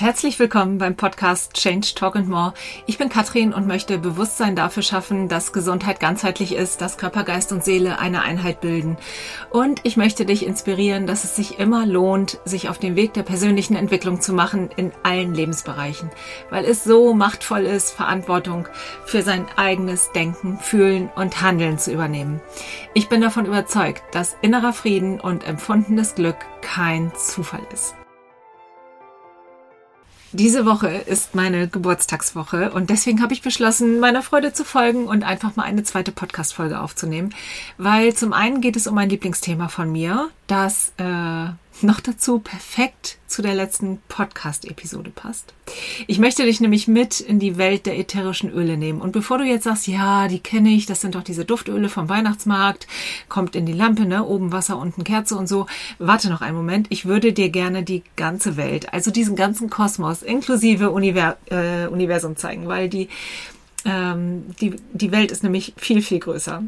Herzlich 0.00 0.38
willkommen 0.38 0.78
beim 0.78 0.94
Podcast 0.94 1.54
Change 1.54 1.88
Talk 1.96 2.14
and 2.14 2.28
More. 2.28 2.54
Ich 2.86 2.98
bin 2.98 3.08
Katrin 3.08 3.52
und 3.52 3.66
möchte 3.66 3.98
Bewusstsein 3.98 4.54
dafür 4.54 4.84
schaffen, 4.84 5.26
dass 5.26 5.52
Gesundheit 5.52 5.98
ganzheitlich 5.98 6.54
ist, 6.54 6.80
dass 6.80 6.98
Körper, 6.98 7.24
Geist 7.24 7.50
und 7.50 7.64
Seele 7.64 7.98
eine 7.98 8.22
Einheit 8.22 8.60
bilden. 8.60 8.96
Und 9.50 9.80
ich 9.82 9.96
möchte 9.96 10.24
dich 10.24 10.46
inspirieren, 10.46 11.08
dass 11.08 11.24
es 11.24 11.34
sich 11.34 11.58
immer 11.58 11.84
lohnt, 11.84 12.38
sich 12.44 12.68
auf 12.68 12.78
den 12.78 12.94
Weg 12.94 13.12
der 13.14 13.24
persönlichen 13.24 13.74
Entwicklung 13.74 14.20
zu 14.20 14.32
machen 14.32 14.70
in 14.76 14.92
allen 15.02 15.34
Lebensbereichen, 15.34 16.10
weil 16.48 16.64
es 16.64 16.84
so 16.84 17.12
machtvoll 17.12 17.62
ist, 17.62 17.90
Verantwortung 17.90 18.68
für 19.04 19.22
sein 19.22 19.46
eigenes 19.56 20.12
Denken, 20.12 20.60
Fühlen 20.60 21.10
und 21.16 21.42
Handeln 21.42 21.76
zu 21.76 21.92
übernehmen. 21.92 22.40
Ich 22.94 23.08
bin 23.08 23.20
davon 23.20 23.46
überzeugt, 23.46 24.04
dass 24.12 24.36
innerer 24.42 24.72
Frieden 24.72 25.18
und 25.18 25.44
empfundenes 25.44 26.14
Glück 26.14 26.36
kein 26.60 27.10
Zufall 27.16 27.66
ist. 27.72 27.96
Diese 30.32 30.66
Woche 30.66 30.88
ist 30.88 31.34
meine 31.34 31.68
Geburtstagswoche 31.68 32.70
und 32.72 32.90
deswegen 32.90 33.22
habe 33.22 33.32
ich 33.32 33.40
beschlossen, 33.40 33.98
meiner 33.98 34.22
Freude 34.22 34.52
zu 34.52 34.62
folgen 34.62 35.06
und 35.06 35.22
einfach 35.22 35.56
mal 35.56 35.62
eine 35.62 35.84
zweite 35.84 36.12
Podcast-Folge 36.12 36.80
aufzunehmen. 36.80 37.34
Weil 37.78 38.12
zum 38.14 38.34
einen 38.34 38.60
geht 38.60 38.76
es 38.76 38.86
um 38.86 38.98
ein 38.98 39.08
Lieblingsthema 39.08 39.68
von 39.68 39.90
mir, 39.90 40.28
das 40.46 40.92
äh, 40.98 41.48
noch 41.82 42.00
dazu 42.00 42.38
perfekt 42.38 43.18
zu 43.26 43.42
der 43.42 43.54
letzten 43.54 43.98
Podcast-Episode 44.08 45.10
passt. 45.10 45.52
Ich 46.06 46.18
möchte 46.18 46.44
dich 46.44 46.60
nämlich 46.60 46.88
mit 46.88 47.20
in 47.20 47.38
die 47.38 47.58
Welt 47.58 47.86
der 47.86 47.98
ätherischen 47.98 48.50
Öle 48.50 48.76
nehmen. 48.76 49.00
Und 49.00 49.12
bevor 49.12 49.38
du 49.38 49.44
jetzt 49.44 49.64
sagst, 49.64 49.86
ja, 49.86 50.28
die 50.28 50.40
kenne 50.40 50.70
ich, 50.70 50.86
das 50.86 51.00
sind 51.00 51.14
doch 51.14 51.22
diese 51.22 51.44
Duftöle 51.44 51.88
vom 51.88 52.08
Weihnachtsmarkt, 52.08 52.86
kommt 53.28 53.54
in 53.54 53.66
die 53.66 53.72
Lampe, 53.72 54.06
ne, 54.06 54.24
oben 54.24 54.52
Wasser, 54.52 54.78
unten 54.78 55.04
Kerze 55.04 55.36
und 55.36 55.46
so. 55.46 55.66
Warte 55.98 56.30
noch 56.30 56.40
einen 56.40 56.56
Moment. 56.56 56.86
Ich 56.90 57.04
würde 57.04 57.32
dir 57.32 57.50
gerne 57.50 57.82
die 57.82 58.02
ganze 58.16 58.56
Welt, 58.56 58.92
also 58.92 59.10
diesen 59.10 59.36
ganzen 59.36 59.70
Kosmos 59.70 60.22
inklusive 60.22 60.90
Univers 60.90 61.36
äh, 61.50 61.86
Universum 61.86 62.36
zeigen, 62.36 62.66
weil 62.68 62.88
die, 62.88 63.08
ähm, 63.84 64.46
die, 64.60 64.76
die 64.92 65.12
Welt 65.12 65.30
ist 65.30 65.42
nämlich 65.42 65.74
viel, 65.76 66.02
viel 66.02 66.18
größer. 66.18 66.62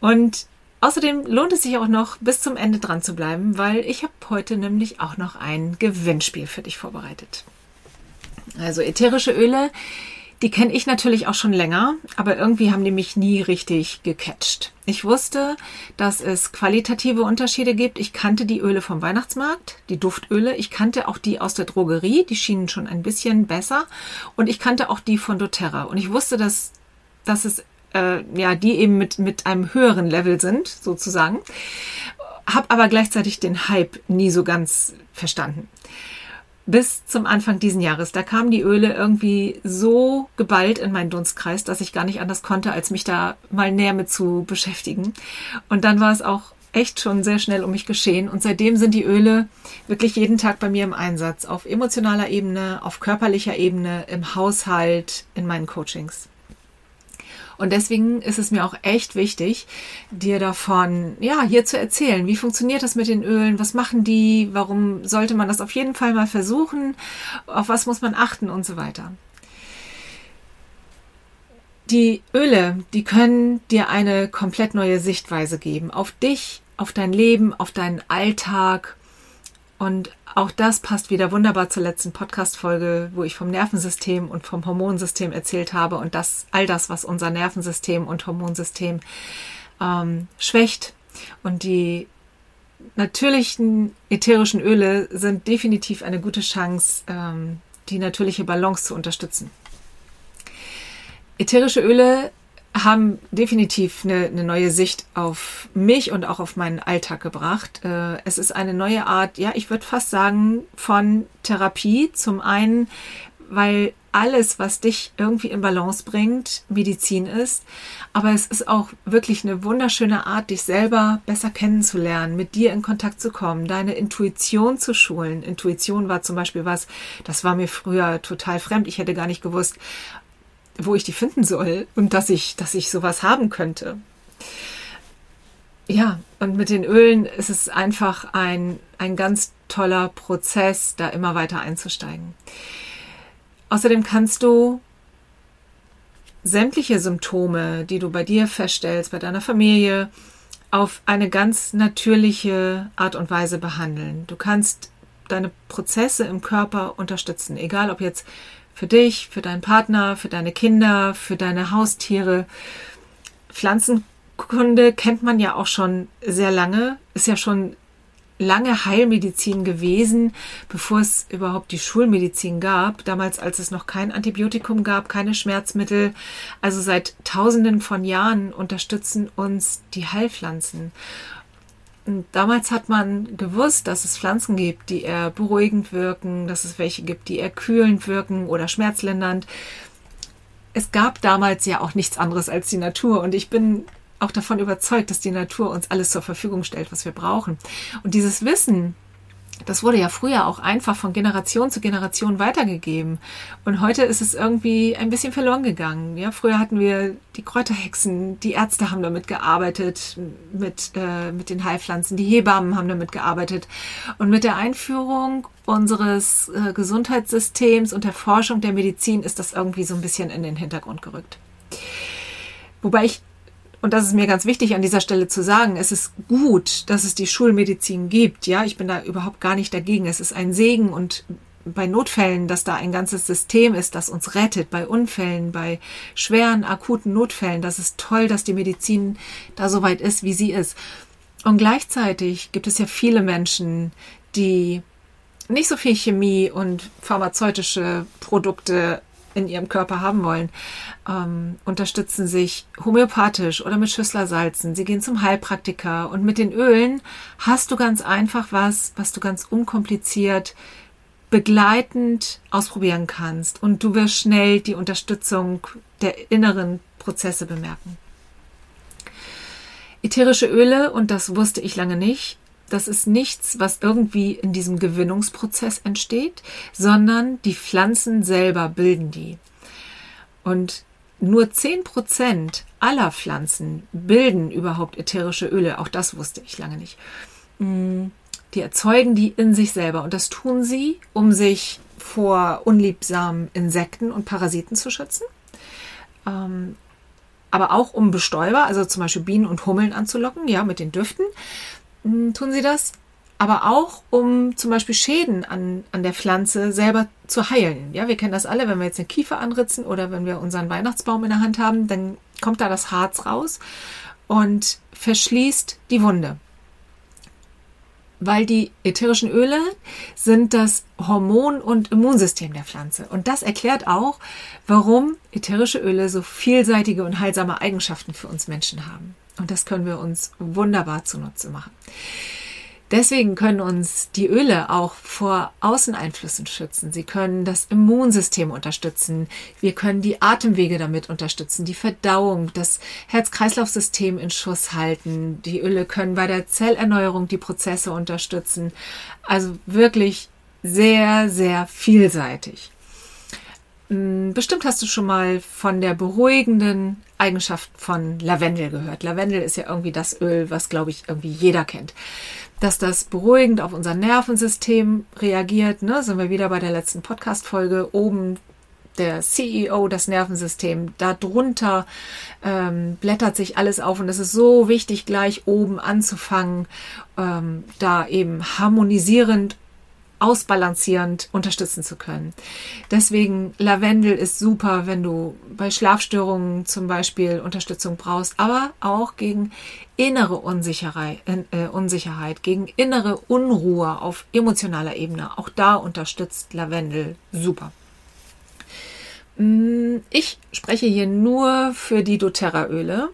Und 0.00 0.46
Außerdem 0.82 1.26
lohnt 1.26 1.52
es 1.52 1.62
sich 1.62 1.78
auch 1.78 1.86
noch, 1.86 2.16
bis 2.18 2.40
zum 2.40 2.56
Ende 2.56 2.80
dran 2.80 3.02
zu 3.02 3.14
bleiben, 3.14 3.56
weil 3.56 3.78
ich 3.78 4.02
habe 4.02 4.12
heute 4.28 4.56
nämlich 4.56 5.00
auch 5.00 5.16
noch 5.16 5.36
ein 5.36 5.76
Gewinnspiel 5.78 6.48
für 6.48 6.62
dich 6.62 6.76
vorbereitet. 6.76 7.44
Also 8.58 8.82
ätherische 8.82 9.30
Öle, 9.30 9.70
die 10.42 10.50
kenne 10.50 10.72
ich 10.72 10.86
natürlich 10.86 11.28
auch 11.28 11.34
schon 11.34 11.52
länger, 11.52 11.94
aber 12.16 12.36
irgendwie 12.36 12.72
haben 12.72 12.84
die 12.84 12.90
mich 12.90 13.16
nie 13.16 13.40
richtig 13.40 14.02
gecatcht. 14.02 14.72
Ich 14.84 15.04
wusste, 15.04 15.56
dass 15.96 16.20
es 16.20 16.50
qualitative 16.50 17.22
Unterschiede 17.22 17.76
gibt. 17.76 18.00
Ich 18.00 18.12
kannte 18.12 18.44
die 18.44 18.58
Öle 18.58 18.80
vom 18.80 19.00
Weihnachtsmarkt, 19.02 19.76
die 19.88 20.00
Duftöle. 20.00 20.56
Ich 20.56 20.70
kannte 20.70 21.06
auch 21.06 21.18
die 21.18 21.40
aus 21.40 21.54
der 21.54 21.66
Drogerie, 21.66 22.26
die 22.28 22.34
schienen 22.34 22.68
schon 22.68 22.88
ein 22.88 23.04
bisschen 23.04 23.46
besser. 23.46 23.84
Und 24.34 24.48
ich 24.48 24.58
kannte 24.58 24.90
auch 24.90 24.98
die 24.98 25.16
von 25.16 25.38
doTERRA. 25.38 25.84
Und 25.84 25.96
ich 25.96 26.10
wusste, 26.10 26.36
dass, 26.36 26.72
dass 27.24 27.44
es 27.44 27.62
äh, 27.94 28.22
ja, 28.34 28.54
die 28.54 28.78
eben 28.78 28.98
mit, 28.98 29.18
mit 29.18 29.46
einem 29.46 29.72
höheren 29.74 30.06
Level 30.06 30.40
sind, 30.40 30.68
sozusagen. 30.68 31.40
Hab 32.46 32.72
aber 32.72 32.88
gleichzeitig 32.88 33.40
den 33.40 33.68
Hype 33.68 34.00
nie 34.08 34.30
so 34.30 34.44
ganz 34.44 34.94
verstanden. 35.12 35.68
Bis 36.64 37.04
zum 37.06 37.26
Anfang 37.26 37.58
diesen 37.58 37.80
Jahres. 37.80 38.12
Da 38.12 38.22
kamen 38.22 38.50
die 38.50 38.62
Öle 38.62 38.92
irgendwie 38.94 39.60
so 39.64 40.28
geballt 40.36 40.78
in 40.78 40.92
meinen 40.92 41.10
Dunstkreis, 41.10 41.64
dass 41.64 41.80
ich 41.80 41.92
gar 41.92 42.04
nicht 42.04 42.20
anders 42.20 42.42
konnte, 42.42 42.72
als 42.72 42.90
mich 42.90 43.02
da 43.04 43.36
mal 43.50 43.72
näher 43.72 43.94
mit 43.94 44.10
zu 44.10 44.44
beschäftigen. 44.46 45.12
Und 45.68 45.84
dann 45.84 45.98
war 45.98 46.12
es 46.12 46.22
auch 46.22 46.52
echt 46.72 47.00
schon 47.00 47.22
sehr 47.22 47.38
schnell 47.38 47.64
um 47.64 47.70
mich 47.70 47.84
geschehen. 47.86 48.28
Und 48.28 48.42
seitdem 48.42 48.76
sind 48.76 48.94
die 48.94 49.04
Öle 49.04 49.48
wirklich 49.88 50.16
jeden 50.16 50.38
Tag 50.38 50.58
bei 50.58 50.70
mir 50.70 50.84
im 50.84 50.94
Einsatz. 50.94 51.44
Auf 51.44 51.66
emotionaler 51.66 52.28
Ebene, 52.30 52.80
auf 52.82 53.00
körperlicher 53.00 53.56
Ebene, 53.56 54.04
im 54.08 54.34
Haushalt, 54.34 55.24
in 55.34 55.46
meinen 55.46 55.66
Coachings. 55.66 56.28
Und 57.62 57.70
deswegen 57.70 58.22
ist 58.22 58.40
es 58.40 58.50
mir 58.50 58.64
auch 58.64 58.74
echt 58.82 59.14
wichtig, 59.14 59.68
dir 60.10 60.40
davon, 60.40 61.16
ja, 61.20 61.42
hier 61.44 61.64
zu 61.64 61.78
erzählen. 61.78 62.26
Wie 62.26 62.34
funktioniert 62.34 62.82
das 62.82 62.96
mit 62.96 63.06
den 63.06 63.22
Ölen? 63.22 63.60
Was 63.60 63.72
machen 63.72 64.02
die? 64.02 64.48
Warum 64.50 65.04
sollte 65.04 65.36
man 65.36 65.46
das 65.46 65.60
auf 65.60 65.70
jeden 65.70 65.94
Fall 65.94 66.12
mal 66.12 66.26
versuchen? 66.26 66.96
Auf 67.46 67.68
was 67.68 67.86
muss 67.86 68.00
man 68.00 68.16
achten 68.16 68.50
und 68.50 68.66
so 68.66 68.76
weiter? 68.76 69.12
Die 71.88 72.22
Öle, 72.34 72.80
die 72.94 73.04
können 73.04 73.60
dir 73.70 73.88
eine 73.88 74.26
komplett 74.26 74.74
neue 74.74 74.98
Sichtweise 74.98 75.60
geben 75.60 75.92
auf 75.92 76.10
dich, 76.20 76.62
auf 76.76 76.92
dein 76.92 77.12
Leben, 77.12 77.54
auf 77.54 77.70
deinen 77.70 78.02
Alltag 78.08 78.96
und 79.82 80.12
auch 80.36 80.52
das 80.52 80.78
passt 80.78 81.10
wieder 81.10 81.32
wunderbar 81.32 81.68
zur 81.68 81.82
letzten 81.82 82.12
Podcast-Folge, 82.12 83.10
wo 83.16 83.24
ich 83.24 83.34
vom 83.34 83.50
Nervensystem 83.50 84.30
und 84.30 84.46
vom 84.46 84.64
Hormonsystem 84.64 85.32
erzählt 85.32 85.72
habe 85.72 85.96
und 85.96 86.14
das, 86.14 86.46
all 86.52 86.66
das, 86.66 86.88
was 86.88 87.04
unser 87.04 87.30
Nervensystem 87.30 88.06
und 88.06 88.24
Hormonsystem 88.28 89.00
ähm, 89.80 90.28
schwächt. 90.38 90.94
Und 91.42 91.64
die 91.64 92.06
natürlichen 92.94 93.96
ätherischen 94.08 94.60
Öle 94.60 95.08
sind 95.10 95.48
definitiv 95.48 96.04
eine 96.04 96.20
gute 96.20 96.42
Chance, 96.42 97.02
ähm, 97.08 97.58
die 97.88 97.98
natürliche 97.98 98.44
Balance 98.44 98.84
zu 98.84 98.94
unterstützen. 98.94 99.50
Ätherische 101.38 101.80
Öle 101.80 102.30
haben 102.74 103.18
definitiv 103.30 104.04
eine, 104.04 104.26
eine, 104.26 104.44
neue 104.44 104.70
Sicht 104.70 105.06
auf 105.14 105.68
mich 105.74 106.10
und 106.10 106.24
auch 106.24 106.40
auf 106.40 106.56
meinen 106.56 106.78
Alltag 106.78 107.20
gebracht. 107.20 107.84
Äh, 107.84 108.18
es 108.24 108.38
ist 108.38 108.54
eine 108.54 108.72
neue 108.72 109.06
Art, 109.06 109.36
ja, 109.38 109.52
ich 109.54 109.68
würde 109.68 109.84
fast 109.84 110.10
sagen, 110.10 110.60
von 110.74 111.26
Therapie. 111.42 112.10
Zum 112.12 112.40
einen, 112.40 112.88
weil 113.50 113.92
alles, 114.12 114.58
was 114.58 114.80
dich 114.80 115.12
irgendwie 115.16 115.48
in 115.48 115.62
Balance 115.62 116.04
bringt, 116.04 116.64
Medizin 116.68 117.26
ist. 117.26 117.64
Aber 118.12 118.32
es 118.32 118.46
ist 118.46 118.68
auch 118.68 118.90
wirklich 119.06 119.42
eine 119.42 119.64
wunderschöne 119.64 120.26
Art, 120.26 120.50
dich 120.50 120.62
selber 120.62 121.22
besser 121.24 121.50
kennenzulernen, 121.50 122.36
mit 122.36 122.54
dir 122.54 122.72
in 122.72 122.82
Kontakt 122.82 123.20
zu 123.20 123.30
kommen, 123.30 123.66
deine 123.66 123.94
Intuition 123.94 124.76
zu 124.78 124.92
schulen. 124.92 125.42
Intuition 125.42 126.08
war 126.08 126.20
zum 126.20 126.36
Beispiel 126.36 126.66
was, 126.66 126.86
das 127.24 127.42
war 127.42 127.56
mir 127.56 127.68
früher 127.68 128.20
total 128.20 128.60
fremd. 128.60 128.86
Ich 128.86 128.98
hätte 128.98 129.14
gar 129.14 129.26
nicht 129.26 129.42
gewusst, 129.42 129.78
wo 130.78 130.94
ich 130.94 131.04
die 131.04 131.12
finden 131.12 131.44
soll 131.44 131.86
und 131.94 132.14
dass 132.14 132.30
ich, 132.30 132.56
dass 132.56 132.74
ich 132.74 132.90
sowas 132.90 133.22
haben 133.22 133.50
könnte. 133.50 133.98
Ja, 135.88 136.20
und 136.38 136.56
mit 136.56 136.70
den 136.70 136.84
Ölen 136.84 137.26
ist 137.26 137.50
es 137.50 137.68
einfach 137.68 138.32
ein, 138.32 138.78
ein 138.98 139.16
ganz 139.16 139.52
toller 139.68 140.08
Prozess, 140.08 140.94
da 140.96 141.08
immer 141.08 141.34
weiter 141.34 141.60
einzusteigen. 141.60 142.34
Außerdem 143.68 144.02
kannst 144.02 144.42
du 144.42 144.80
sämtliche 146.44 146.98
Symptome, 146.98 147.84
die 147.84 147.98
du 147.98 148.10
bei 148.10 148.24
dir 148.24 148.46
feststellst, 148.46 149.12
bei 149.12 149.18
deiner 149.18 149.40
Familie, 149.40 150.10
auf 150.70 151.02
eine 151.04 151.28
ganz 151.28 151.72
natürliche 151.72 152.90
Art 152.96 153.14
und 153.14 153.30
Weise 153.30 153.58
behandeln. 153.58 154.24
Du 154.26 154.36
kannst 154.36 154.90
deine 155.28 155.50
Prozesse 155.68 156.24
im 156.24 156.40
Körper 156.40 156.98
unterstützen, 156.98 157.56
egal 157.56 157.90
ob 157.90 158.00
jetzt 158.00 158.26
für 158.74 158.86
dich, 158.86 159.28
für 159.30 159.42
deinen 159.42 159.60
Partner, 159.60 160.16
für 160.16 160.28
deine 160.28 160.52
Kinder, 160.52 161.14
für 161.14 161.36
deine 161.36 161.70
Haustiere. 161.70 162.46
Pflanzenkunde 163.50 164.92
kennt 164.92 165.22
man 165.22 165.38
ja 165.40 165.54
auch 165.54 165.66
schon 165.66 166.08
sehr 166.26 166.50
lange, 166.50 166.98
ist 167.14 167.26
ja 167.26 167.36
schon 167.36 167.76
lange 168.42 168.84
Heilmedizin 168.84 169.64
gewesen, 169.64 170.34
bevor 170.68 171.00
es 171.00 171.26
überhaupt 171.30 171.72
die 171.72 171.78
Schulmedizin 171.78 172.60
gab. 172.60 173.04
Damals, 173.04 173.38
als 173.38 173.58
es 173.58 173.70
noch 173.70 173.86
kein 173.86 174.12
Antibiotikum 174.12 174.84
gab, 174.84 175.08
keine 175.08 175.34
Schmerzmittel. 175.34 176.12
Also 176.60 176.80
seit 176.80 177.14
Tausenden 177.24 177.80
von 177.80 178.04
Jahren 178.04 178.52
unterstützen 178.52 179.30
uns 179.36 179.82
die 179.94 180.06
Heilpflanzen. 180.06 180.92
Damals 182.32 182.72
hat 182.72 182.88
man 182.88 183.36
gewusst, 183.36 183.86
dass 183.86 184.04
es 184.04 184.18
Pflanzen 184.18 184.56
gibt, 184.56 184.90
die 184.90 185.02
eher 185.02 185.30
beruhigend 185.30 185.92
wirken, 185.92 186.48
dass 186.48 186.64
es 186.64 186.78
welche 186.78 187.02
gibt, 187.02 187.28
die 187.28 187.38
eher 187.38 187.50
kühlend 187.50 188.08
wirken 188.08 188.46
oder 188.46 188.66
schmerzlindernd. 188.66 189.46
Es 190.74 190.90
gab 190.90 191.20
damals 191.20 191.64
ja 191.66 191.80
auch 191.80 191.94
nichts 191.94 192.18
anderes 192.18 192.48
als 192.48 192.68
die 192.70 192.78
Natur 192.78 193.22
und 193.22 193.34
ich 193.34 193.50
bin 193.50 193.84
auch 194.18 194.30
davon 194.30 194.58
überzeugt, 194.58 195.10
dass 195.10 195.20
die 195.20 195.30
Natur 195.30 195.70
uns 195.70 195.90
alles 195.90 196.10
zur 196.10 196.22
Verfügung 196.22 196.64
stellt, 196.64 196.90
was 196.90 197.04
wir 197.04 197.12
brauchen. 197.12 197.58
Und 198.02 198.14
dieses 198.14 198.44
Wissen, 198.44 198.94
das 199.66 199.82
wurde 199.82 199.98
ja 199.98 200.08
früher 200.08 200.46
auch 200.46 200.58
einfach 200.58 200.96
von 200.96 201.12
Generation 201.12 201.70
zu 201.70 201.80
Generation 201.80 202.38
weitergegeben. 202.38 203.18
Und 203.64 203.80
heute 203.80 204.02
ist 204.02 204.20
es 204.20 204.34
irgendwie 204.34 204.96
ein 204.96 205.10
bisschen 205.10 205.32
verloren 205.32 205.62
gegangen. 205.62 206.16
Ja, 206.16 206.30
früher 206.30 206.58
hatten 206.58 206.78
wir 206.78 207.16
die 207.36 207.42
Kräuterhexen, 207.42 208.40
die 208.40 208.52
Ärzte 208.52 208.90
haben 208.90 209.02
damit 209.02 209.26
gearbeitet, 209.26 210.18
mit, 210.52 210.92
äh, 210.94 211.32
mit 211.32 211.50
den 211.50 211.64
Heilpflanzen, 211.64 212.16
die 212.16 212.24
Hebammen 212.24 212.76
haben 212.76 212.88
damit 212.88 213.12
gearbeitet. 213.12 213.68
Und 214.18 214.30
mit 214.30 214.44
der 214.44 214.56
Einführung 214.56 215.46
unseres 215.64 216.48
äh, 216.48 216.72
Gesundheitssystems 216.72 217.92
und 217.92 218.04
der 218.04 218.12
Forschung 218.12 218.60
der 218.60 218.72
Medizin 218.72 219.22
ist 219.22 219.38
das 219.38 219.52
irgendwie 219.52 219.84
so 219.84 219.94
ein 219.94 220.00
bisschen 220.00 220.30
in 220.30 220.42
den 220.42 220.56
Hintergrund 220.56 221.02
gerückt. 221.02 221.38
Wobei 222.82 223.04
ich 223.04 223.22
und 223.82 223.92
das 223.92 224.06
ist 224.06 224.14
mir 224.14 224.28
ganz 224.28 224.46
wichtig 224.46 224.76
an 224.76 224.80
dieser 224.82 225.00
Stelle 225.00 225.26
zu 225.26 225.42
sagen, 225.42 225.76
es 225.76 225.90
ist 225.90 226.12
gut, 226.28 226.88
dass 226.88 227.02
es 227.02 227.16
die 227.16 227.26
Schulmedizin 227.26 228.08
gibt. 228.08 228.46
Ja, 228.46 228.64
ich 228.64 228.76
bin 228.76 228.86
da 228.86 229.02
überhaupt 229.02 229.40
gar 229.40 229.56
nicht 229.56 229.74
dagegen. 229.74 230.06
Es 230.06 230.20
ist 230.20 230.32
ein 230.32 230.54
Segen 230.54 230.90
und 230.90 231.24
bei 231.64 231.88
Notfällen, 231.88 232.46
dass 232.46 232.62
da 232.62 232.74
ein 232.74 232.92
ganzes 232.92 233.26
System 233.26 233.74
ist, 233.74 233.96
das 233.96 234.08
uns 234.08 234.36
rettet, 234.36 234.70
bei 234.70 234.86
Unfällen, 234.86 235.50
bei 235.50 235.80
schweren, 236.14 236.62
akuten 236.62 237.12
Notfällen. 237.12 237.60
Das 237.60 237.80
ist 237.80 237.98
toll, 237.98 238.28
dass 238.28 238.44
die 238.44 238.54
Medizin 238.54 239.18
da 239.56 239.68
so 239.68 239.82
weit 239.82 240.00
ist, 240.00 240.22
wie 240.22 240.32
sie 240.32 240.52
ist. 240.52 240.76
Und 241.44 241.58
gleichzeitig 241.58 242.52
gibt 242.52 242.68
es 242.68 242.78
ja 242.78 242.86
viele 242.86 243.20
Menschen, 243.20 243.92
die 244.36 244.82
nicht 245.48 245.68
so 245.68 245.76
viel 245.76 245.96
Chemie 245.96 246.52
und 246.52 246.88
pharmazeutische 247.00 248.06
Produkte 248.20 249.02
in 249.34 249.48
ihrem 249.48 249.68
Körper 249.68 250.00
haben 250.00 250.24
wollen, 250.24 250.50
ähm, 251.08 251.56
unterstützen 251.64 252.26
sich 252.26 252.66
homöopathisch 252.84 253.64
oder 253.64 253.76
mit 253.76 253.90
Schüsslersalzen. 253.90 254.74
Sie 254.74 254.84
gehen 254.84 255.00
zum 255.00 255.22
Heilpraktiker 255.22 256.10
und 256.10 256.24
mit 256.24 256.38
den 256.38 256.52
Ölen 256.52 257.02
hast 257.38 257.70
du 257.70 257.76
ganz 257.76 258.00
einfach 258.00 258.48
was, 258.50 258.92
was 258.96 259.12
du 259.12 259.20
ganz 259.20 259.46
unkompliziert 259.48 260.54
begleitend 261.30 262.40
ausprobieren 262.50 263.06
kannst 263.06 263.62
und 263.62 263.82
du 263.82 263.94
wirst 263.94 264.16
schnell 264.16 264.60
die 264.60 264.74
Unterstützung 264.74 265.66
der 266.02 266.30
inneren 266.30 266.80
Prozesse 266.98 267.46
bemerken. 267.46 267.96
Ätherische 270.02 270.46
Öle, 270.46 270.92
und 270.92 271.10
das 271.10 271.34
wusste 271.34 271.60
ich 271.60 271.74
lange 271.76 271.96
nicht, 271.96 272.36
das 272.72 272.88
ist 272.88 273.06
nichts, 273.06 273.58
was 273.58 273.78
irgendwie 273.80 274.32
in 274.32 274.52
diesem 274.52 274.78
Gewinnungsprozess 274.78 275.80
entsteht, 275.84 276.42
sondern 276.72 277.40
die 277.42 277.54
Pflanzen 277.54 278.22
selber 278.22 278.68
bilden 278.68 279.10
die. 279.10 279.38
Und 280.44 280.84
nur 281.20 281.44
10% 281.44 282.62
aller 282.80 283.12
Pflanzen 283.12 283.84
bilden 283.92 284.50
überhaupt 284.50 284.98
ätherische 284.98 285.46
Öle. 285.46 285.78
Auch 285.78 285.88
das 285.88 286.16
wusste 286.16 286.42
ich 286.44 286.58
lange 286.58 286.76
nicht. 286.76 286.98
Mm, 287.58 288.06
die 288.54 288.60
erzeugen 288.60 289.14
die 289.14 289.28
in 289.28 289.54
sich 289.54 289.72
selber. 289.72 290.02
Und 290.02 290.14
das 290.14 290.30
tun 290.30 290.64
sie, 290.64 290.98
um 291.12 291.32
sich 291.32 291.78
vor 291.98 292.62
unliebsamen 292.64 293.50
Insekten 293.52 294.10
und 294.10 294.24
Parasiten 294.24 294.76
zu 294.76 294.90
schützen. 294.90 295.24
Ähm, 296.26 296.76
aber 297.52 297.70
auch 297.70 297.92
um 297.92 298.10
Bestäuber, 298.10 298.64
also 298.64 298.84
zum 298.84 299.02
Beispiel 299.02 299.22
Bienen 299.22 299.46
und 299.46 299.66
Hummeln 299.66 299.92
anzulocken, 299.92 300.48
ja, 300.48 300.64
mit 300.64 300.78
den 300.80 300.90
Düften. 300.90 301.26
Hm, 302.04 302.34
tun 302.34 302.52
sie 302.52 302.62
das, 302.62 302.92
aber 303.38 303.64
auch 303.64 304.02
um 304.10 304.56
zum 304.56 304.70
Beispiel 304.70 304.94
Schäden 304.94 305.44
an, 305.44 305.84
an 305.90 306.02
der 306.02 306.14
Pflanze 306.14 306.72
selber 306.72 307.08
zu 307.26 307.50
heilen. 307.50 307.92
Ja, 307.92 308.06
wir 308.06 308.16
kennen 308.16 308.32
das 308.32 308.46
alle, 308.46 308.68
wenn 308.68 308.78
wir 308.78 308.86
jetzt 308.86 309.00
eine 309.00 309.06
Kiefer 309.06 309.38
anritzen 309.38 309.84
oder 309.84 310.10
wenn 310.10 310.26
wir 310.26 310.40
unseren 310.40 310.70
Weihnachtsbaum 310.70 311.24
in 311.24 311.30
der 311.30 311.40
Hand 311.40 311.58
haben, 311.58 311.88
dann 311.88 312.16
kommt 312.40 312.60
da 312.60 312.68
das 312.68 312.90
Harz 312.90 313.26
raus 313.26 313.58
und 314.28 314.78
verschließt 314.92 315.78
die 315.90 316.02
Wunde. 316.02 316.36
Weil 318.20 318.46
die 318.46 318.70
ätherischen 318.84 319.30
Öle 319.30 319.58
sind 320.14 320.54
das 320.54 320.84
Hormon- 320.98 321.60
und 321.60 321.90
Immunsystem 321.90 322.52
der 322.52 322.62
Pflanze. 322.62 323.06
Und 323.10 323.26
das 323.26 323.42
erklärt 323.42 323.88
auch, 323.88 324.20
warum 324.68 325.16
ätherische 325.32 325.78
Öle 325.78 326.08
so 326.08 326.22
vielseitige 326.22 327.02
und 327.02 327.18
heilsame 327.18 327.60
Eigenschaften 327.60 328.14
für 328.14 328.28
uns 328.28 328.46
Menschen 328.46 328.86
haben. 328.86 329.16
Und 329.38 329.50
das 329.50 329.64
können 329.64 329.86
wir 329.86 329.98
uns 329.98 330.32
wunderbar 330.38 331.04
zunutze 331.04 331.50
machen. 331.50 331.70
Deswegen 332.92 333.36
können 333.36 333.62
uns 333.62 334.10
die 334.10 334.26
Öle 334.26 334.68
auch 334.68 334.92
vor 334.92 335.50
Außeneinflüssen 335.60 336.46
schützen. 336.46 336.92
Sie 336.92 337.04
können 337.04 337.46
das 337.46 337.66
Immunsystem 337.70 338.50
unterstützen. 338.50 339.28
Wir 339.60 339.74
können 339.74 340.02
die 340.02 340.20
Atemwege 340.20 340.76
damit 340.76 341.08
unterstützen, 341.08 341.64
die 341.64 341.72
Verdauung, 341.72 342.52
das 342.52 342.80
Herz-Kreislauf-System 343.06 344.18
in 344.18 344.28
Schuss 344.28 344.74
halten. 344.74 345.40
Die 345.40 345.60
Öle 345.60 345.86
können 345.86 346.16
bei 346.16 346.26
der 346.26 346.46
Zellerneuerung 346.46 347.28
die 347.28 347.38
Prozesse 347.38 347.92
unterstützen. 347.92 348.72
Also 349.22 349.56
wirklich 349.64 350.28
sehr, 350.62 351.30
sehr 351.30 351.66
vielseitig. 351.68 352.72
Hm, 353.92 354.32
bestimmt 354.32 354.64
hast 354.64 354.80
du 354.80 354.86
schon 354.86 355.04
mal 355.04 355.40
von 355.40 355.82
der 355.82 355.92
beruhigenden 355.92 357.02
Eigenschaft 357.18 357.70
von 357.76 358.18
Lavendel 358.20 358.70
gehört. 358.70 359.02
Lavendel 359.02 359.42
ist 359.42 359.58
ja 359.58 359.68
irgendwie 359.68 359.92
das 359.92 360.18
Öl, 360.18 360.48
was, 360.48 360.70
glaube 360.70 360.90
ich, 360.90 361.04
irgendwie 361.08 361.28
jeder 361.28 361.66
kennt. 361.66 361.92
Dass 362.58 362.78
das 362.78 363.04
beruhigend 363.04 363.60
auf 363.60 363.74
unser 363.74 363.94
Nervensystem 363.94 365.04
reagiert, 365.18 365.82
ne, 365.82 366.02
sind 366.02 366.16
wir 366.16 366.30
wieder 366.30 366.48
bei 366.48 366.58
der 366.58 366.72
letzten 366.72 367.02
Podcast-Folge. 367.02 367.90
Oben 367.94 368.38
der 368.96 369.20
CEO, 369.20 369.88
das 369.88 370.08
Nervensystem, 370.08 370.94
darunter 370.96 371.86
ähm, 372.42 372.96
blättert 372.96 373.36
sich 373.36 373.58
alles 373.58 373.78
auf 373.78 374.00
und 374.00 374.08
es 374.08 374.18
ist 374.18 374.32
so 374.32 374.68
wichtig, 374.68 375.04
gleich 375.04 375.42
oben 375.46 375.78
anzufangen, 375.78 376.66
ähm, 377.18 377.64
da 377.78 378.06
eben 378.06 378.42
harmonisierend 378.58 379.56
ausbalancierend 380.22 381.28
unterstützen 381.32 381.82
zu 381.82 381.96
können. 381.96 382.32
Deswegen 382.90 383.54
Lavendel 383.58 384.12
ist 384.12 384.38
super, 384.38 384.86
wenn 384.86 385.02
du 385.02 385.34
bei 385.56 385.70
Schlafstörungen 385.70 386.64
zum 386.64 386.86
Beispiel 386.86 387.40
Unterstützung 387.40 387.96
brauchst, 387.96 388.34
aber 388.38 388.70
auch 388.80 389.16
gegen 389.16 389.50
innere 389.96 390.36
Unsicherheit, 390.36 391.18
äh, 391.26 391.66
Unsicherheit, 391.66 392.44
gegen 392.44 392.68
innere 392.76 393.16
Unruhe 393.28 394.00
auf 394.00 394.24
emotionaler 394.32 394.96
Ebene. 394.96 395.36
Auch 395.38 395.48
da 395.48 395.74
unterstützt 395.74 396.54
Lavendel 396.54 397.16
super. 397.32 397.72
Mm, 399.36 399.96
ich 400.10 400.38
spreche 400.52 400.86
hier 400.86 401.06
nur 401.06 401.72
für 401.74 402.04
die 402.04 402.18
doTERRA-Öle. 402.18 403.08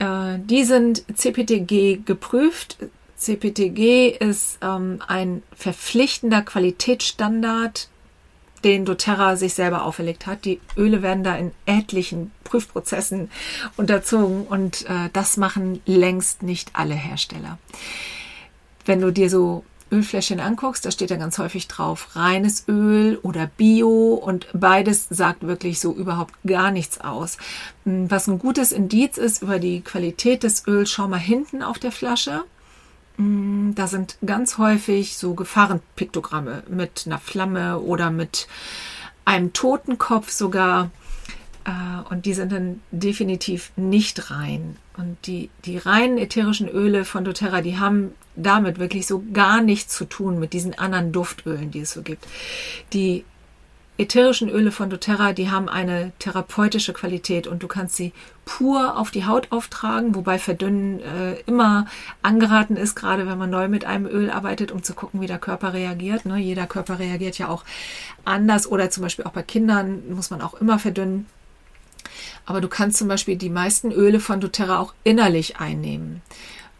Äh, 0.00 0.38
die 0.38 0.64
sind 0.64 1.04
CPTG 1.14 2.00
geprüft, 2.04 2.78
CPTG 3.20 4.16
ist 4.18 4.58
ähm, 4.62 5.00
ein 5.06 5.42
verpflichtender 5.54 6.40
Qualitätsstandard, 6.40 7.88
den 8.64 8.86
doTERRA 8.86 9.36
sich 9.36 9.52
selber 9.52 9.84
auferlegt 9.84 10.26
hat. 10.26 10.46
Die 10.46 10.58
Öle 10.76 11.02
werden 11.02 11.22
da 11.22 11.36
in 11.36 11.52
etlichen 11.66 12.32
Prüfprozessen 12.44 13.30
unterzogen 13.76 14.46
und 14.46 14.86
äh, 14.86 15.10
das 15.12 15.36
machen 15.36 15.80
längst 15.84 16.42
nicht 16.42 16.70
alle 16.72 16.94
Hersteller. 16.94 17.58
Wenn 18.86 19.02
du 19.02 19.12
dir 19.12 19.28
so 19.28 19.64
Ölfläschchen 19.92 20.40
anguckst, 20.40 20.86
da 20.86 20.90
steht 20.90 21.10
da 21.10 21.16
ganz 21.16 21.36
häufig 21.38 21.68
drauf 21.68 22.16
reines 22.16 22.64
Öl 22.68 23.18
oder 23.22 23.48
Bio 23.48 24.14
und 24.14 24.46
beides 24.54 25.08
sagt 25.10 25.46
wirklich 25.46 25.78
so 25.78 25.92
überhaupt 25.92 26.34
gar 26.46 26.70
nichts 26.70 27.00
aus. 27.02 27.36
Hm, 27.84 28.10
was 28.10 28.28
ein 28.28 28.38
gutes 28.38 28.72
Indiz 28.72 29.18
ist 29.18 29.42
über 29.42 29.58
die 29.58 29.82
Qualität 29.82 30.42
des 30.42 30.66
Öls, 30.66 30.90
schau 30.90 31.06
mal 31.06 31.18
hinten 31.18 31.62
auf 31.62 31.78
der 31.78 31.92
Flasche. 31.92 32.44
Mm, 33.20 33.74
da 33.74 33.86
sind 33.86 34.16
ganz 34.24 34.56
häufig 34.56 35.16
so 35.18 35.34
Gefahrenpiktogramme 35.34 36.62
mit 36.68 37.02
einer 37.04 37.18
Flamme 37.18 37.78
oder 37.80 38.10
mit 38.10 38.48
einem 39.26 39.52
Totenkopf 39.52 40.30
sogar. 40.30 40.90
Äh, 41.64 42.10
und 42.10 42.24
die 42.24 42.32
sind 42.32 42.50
dann 42.50 42.80
definitiv 42.90 43.72
nicht 43.76 44.30
rein. 44.30 44.76
Und 44.96 45.18
die, 45.26 45.50
die 45.66 45.76
reinen 45.76 46.16
ätherischen 46.16 46.68
Öle 46.68 47.04
von 47.04 47.24
doTERRA, 47.24 47.60
die 47.60 47.78
haben 47.78 48.12
damit 48.36 48.78
wirklich 48.78 49.06
so 49.06 49.22
gar 49.34 49.60
nichts 49.60 49.94
zu 49.94 50.06
tun 50.06 50.38
mit 50.38 50.54
diesen 50.54 50.78
anderen 50.78 51.12
Duftölen, 51.12 51.70
die 51.70 51.80
es 51.80 51.92
so 51.92 52.02
gibt. 52.02 52.26
Die 52.94 53.24
ätherischen 54.00 54.48
Öle 54.48 54.72
von 54.72 54.90
doTERRA, 54.90 55.32
die 55.32 55.50
haben 55.50 55.68
eine 55.68 56.12
therapeutische 56.18 56.92
Qualität 56.92 57.46
und 57.46 57.62
du 57.62 57.68
kannst 57.68 57.96
sie 57.96 58.12
pur 58.44 58.98
auf 58.98 59.10
die 59.10 59.26
Haut 59.26 59.52
auftragen, 59.52 60.14
wobei 60.14 60.38
Verdünnen 60.38 61.00
äh, 61.00 61.40
immer 61.46 61.86
angeraten 62.22 62.76
ist, 62.76 62.96
gerade 62.96 63.26
wenn 63.26 63.38
man 63.38 63.50
neu 63.50 63.68
mit 63.68 63.84
einem 63.84 64.06
Öl 64.06 64.30
arbeitet, 64.30 64.72
um 64.72 64.82
zu 64.82 64.94
gucken, 64.94 65.20
wie 65.20 65.26
der 65.26 65.38
Körper 65.38 65.72
reagiert. 65.72 66.24
Ne? 66.24 66.38
Jeder 66.38 66.66
Körper 66.66 66.98
reagiert 66.98 67.38
ja 67.38 67.48
auch 67.48 67.64
anders 68.24 68.66
oder 68.66 68.90
zum 68.90 69.02
Beispiel 69.02 69.24
auch 69.24 69.32
bei 69.32 69.42
Kindern 69.42 70.02
muss 70.08 70.30
man 70.30 70.40
auch 70.40 70.54
immer 70.54 70.78
verdünnen. 70.78 71.26
Aber 72.46 72.60
du 72.60 72.68
kannst 72.68 72.96
zum 72.98 73.08
Beispiel 73.08 73.36
die 73.36 73.50
meisten 73.50 73.92
Öle 73.92 74.18
von 74.18 74.40
doTERRA 74.40 74.78
auch 74.80 74.94
innerlich 75.04 75.58
einnehmen. 75.58 76.22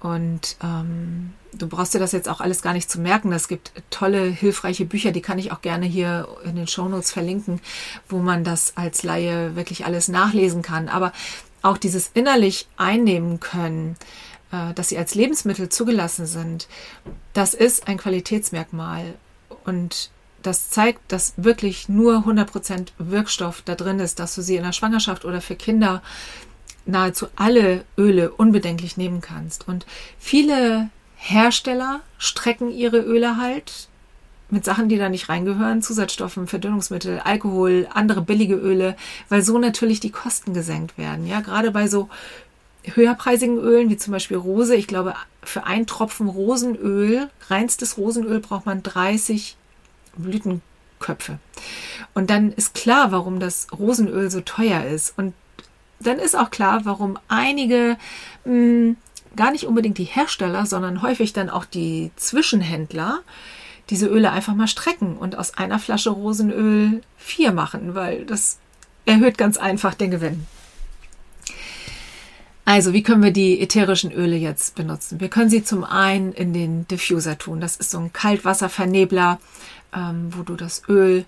Und 0.01 0.57
ähm, 0.63 1.35
du 1.53 1.69
brauchst 1.69 1.95
dir 1.95 1.99
das 1.99 2.13
jetzt 2.13 2.29
auch 2.29 2.41
alles 2.41 2.63
gar 2.63 2.73
nicht 2.73 2.91
zu 2.91 3.01
merken. 3.01 3.33
Es 3.33 3.49
gibt 3.49 3.73
tolle, 3.91 4.25
hilfreiche 4.25 4.87
Bücher, 4.87 5.13
die 5.13 5.21
kann 5.21 5.39
ich 5.39 5.53
auch 5.53 5.61
gerne 5.61 5.87
hier 5.87 6.27
in 6.45 6.57
den 6.57 6.67
Shownotes 6.67 7.13
verlinken, 7.13 7.61
wo 8.09 8.19
man 8.19 8.43
das 8.43 8.77
als 8.77 9.03
Laie 9.03 9.57
wirklich 9.57 9.85
alles 9.85 10.09
nachlesen 10.09 10.63
kann. 10.63 10.89
Aber 10.89 11.13
auch 11.63 11.77
dieses 11.77 12.11
innerlich 12.15 12.67
einnehmen 12.79 13.41
können, 13.41 13.97
äh, 14.53 14.73
dass 14.75 14.89
sie 14.89 14.99
als 14.99 15.15
Lebensmittel 15.15 15.69
zugelassen 15.69 16.27
sind, 16.27 16.67
das 17.35 17.55
ist 17.55 17.87
ein 17.87 17.99
Qualitätsmerkmal. 17.99 19.15
Und 19.65 20.11
das 20.43 20.71
zeigt, 20.71 21.13
dass 21.13 21.35
wirklich 21.37 21.89
nur 21.89 22.25
100% 22.25 22.89
Wirkstoff 22.99 23.63
da 23.63 23.75
drin 23.75 24.01
ist, 24.01 24.19
dass 24.19 24.35
du 24.35 24.43
sie 24.43 24.57
in 24.57 24.65
der 24.65 24.73
Schwangerschaft 24.73 25.25
oder 25.27 25.43
für 25.43 25.57
Kinder 25.57 26.03
nahezu 26.87 27.27
alle 27.37 27.85
Öle 27.97 28.31
unbedenklich 28.31 28.97
nehmen 28.97 29.21
kannst. 29.21 29.69
Und 29.69 29.87
viele 30.19 30.91
Hersteller 31.17 32.01
strecken 32.19 32.71
ihre 32.71 32.99
Öle 32.99 33.37
halt 33.37 33.89
mit 34.49 34.65
Sachen, 34.65 34.89
die 34.89 34.99
da 34.99 35.09
nicht 35.09 35.29
reingehören, 35.29 35.83
Zusatzstoffen, 35.83 36.47
Verdünnungsmittel, 36.47 37.21
Alkohol, 37.21 37.87
andere 37.93 38.23
billige 38.23 38.57
Öle, 38.57 38.97
weil 39.29 39.43
so 39.43 39.59
natürlich 39.59 40.01
die 40.01 40.11
Kosten 40.11 40.55
gesenkt 40.55 40.99
werden. 40.99 41.27
Ja, 41.27 41.41
gerade 41.41 41.71
bei 41.71 41.87
so 41.87 42.09
höherpreisigen 42.85 43.59
Ölen, 43.59 43.91
wie 43.91 43.97
zum 43.97 44.13
Beispiel 44.13 44.37
Rose. 44.37 44.75
Ich 44.75 44.87
glaube, 44.87 45.15
für 45.43 45.65
ein 45.65 45.87
Tropfen 45.87 46.29
Rosenöl, 46.29 47.29
reinstes 47.49 47.99
Rosenöl, 47.99 48.41
braucht 48.41 48.67
man 48.67 48.83
30 48.83 49.57
Blütenköpfe. 50.17 51.39
Und 52.15 52.31
dann 52.31 52.53
ist 52.53 52.75
klar, 52.75 53.13
warum 53.13 53.39
das 53.41 53.69
Rosenöl 53.79 54.31
so 54.31 54.41
teuer 54.41 54.85
ist. 54.85 55.17
Und 55.17 55.35
dann 56.01 56.19
ist 56.19 56.37
auch 56.37 56.51
klar, 56.51 56.85
warum 56.85 57.19
einige 57.29 57.97
mh, 58.45 58.53
hm, 58.53 58.97
gar 59.37 59.53
nicht 59.53 59.67
unbedingt 59.67 59.99
die 59.99 60.05
Hersteller, 60.05 60.67
sondern 60.67 61.03
häufig 61.03 61.33
dann 61.33 61.51
auch 61.51 61.65
die 61.65 62.11
Zwischenhändler 62.17 63.21
diese 63.91 64.07
Öle 64.07 64.31
einfach 64.31 64.55
mal 64.55 64.69
strecken 64.69 65.17
und 65.17 65.37
aus 65.37 65.55
einer 65.55 65.79
Flasche 65.79 66.11
Rosenöl 66.11 67.03
vier 67.17 67.53
machen, 67.53 67.95
weil 67.95 68.25
das 68.25 68.59
erhöht 69.05 69.37
ganz 69.37 69.57
einfach 69.57 69.95
den 69.95 70.13
Gewinn. 70.13 70.47
Also, 72.65 72.93
wie 72.93 73.03
können 73.03 73.23
wir 73.25 73.33
die 73.33 73.61
ätherischen 73.61 74.13
Öle 74.13 74.37
jetzt 74.37 74.77
benutzen? 74.77 75.19
Wir 75.19 75.29
können 75.29 75.51
sie 75.51 75.65
zum 75.65 75.83
einen 75.83 76.33
in 76.33 76.53
den 76.53 76.87
Diffuser 76.87 77.37
tun. 77.37 77.61
Das 77.61 77.77
ist 77.77 77.91
so 77.91 77.99
ein 77.99 78.13
Kaltwasservernebler, 78.13 79.41
ähm, 79.93 80.29
wo 80.37 80.43
du 80.43 80.55
das 80.55 80.83
Öl 80.89 81.25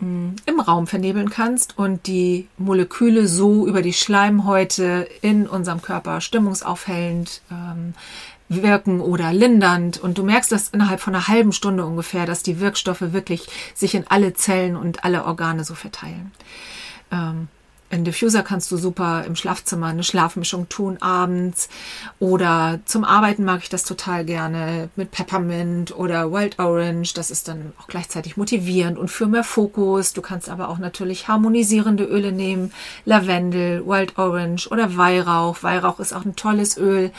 im 0.00 0.60
Raum 0.60 0.86
vernebeln 0.86 1.30
kannst 1.30 1.78
und 1.78 2.06
die 2.06 2.48
Moleküle 2.58 3.28
so 3.28 3.66
über 3.66 3.80
die 3.80 3.92
Schleimhäute 3.92 5.08
in 5.22 5.46
unserem 5.46 5.82
Körper 5.82 6.20
stimmungsaufhellend 6.20 7.40
ähm, 7.50 7.94
wirken 8.48 9.00
oder 9.00 9.32
lindernd. 9.32 9.98
Und 9.98 10.18
du 10.18 10.24
merkst 10.24 10.52
das 10.52 10.68
innerhalb 10.68 11.00
von 11.00 11.14
einer 11.14 11.28
halben 11.28 11.52
Stunde 11.52 11.84
ungefähr, 11.84 12.26
dass 12.26 12.42
die 12.42 12.60
Wirkstoffe 12.60 13.00
wirklich 13.12 13.46
sich 13.74 13.94
in 13.94 14.04
alle 14.08 14.34
Zellen 14.34 14.76
und 14.76 15.04
alle 15.04 15.24
Organe 15.24 15.64
so 15.64 15.74
verteilen. 15.74 16.32
Ähm, 17.10 17.48
in 17.94 18.04
Diffuser 18.04 18.42
kannst 18.42 18.70
du 18.72 18.76
super 18.76 19.24
im 19.24 19.36
Schlafzimmer 19.36 19.86
eine 19.86 20.02
Schlafmischung 20.02 20.68
tun 20.68 20.98
abends 21.00 21.68
oder 22.18 22.80
zum 22.84 23.04
Arbeiten 23.04 23.44
mag 23.44 23.60
ich 23.62 23.68
das 23.68 23.84
total 23.84 24.24
gerne 24.24 24.88
mit 24.96 25.12
Peppermint 25.12 25.96
oder 25.96 26.32
Wild 26.32 26.58
Orange. 26.58 27.14
Das 27.14 27.30
ist 27.30 27.46
dann 27.46 27.72
auch 27.80 27.86
gleichzeitig 27.86 28.36
motivierend 28.36 28.98
und 28.98 29.10
für 29.10 29.26
mehr 29.26 29.44
Fokus. 29.44 30.12
Du 30.12 30.22
kannst 30.22 30.48
aber 30.48 30.68
auch 30.68 30.78
natürlich 30.78 31.28
harmonisierende 31.28 32.04
Öle 32.04 32.32
nehmen, 32.32 32.72
Lavendel, 33.04 33.86
Wild 33.86 34.18
Orange 34.18 34.68
oder 34.70 34.96
Weihrauch. 34.96 35.62
Weihrauch 35.62 36.00
ist 36.00 36.12
auch 36.12 36.24
ein 36.24 36.36
tolles 36.36 36.76
Öl. 36.76 37.12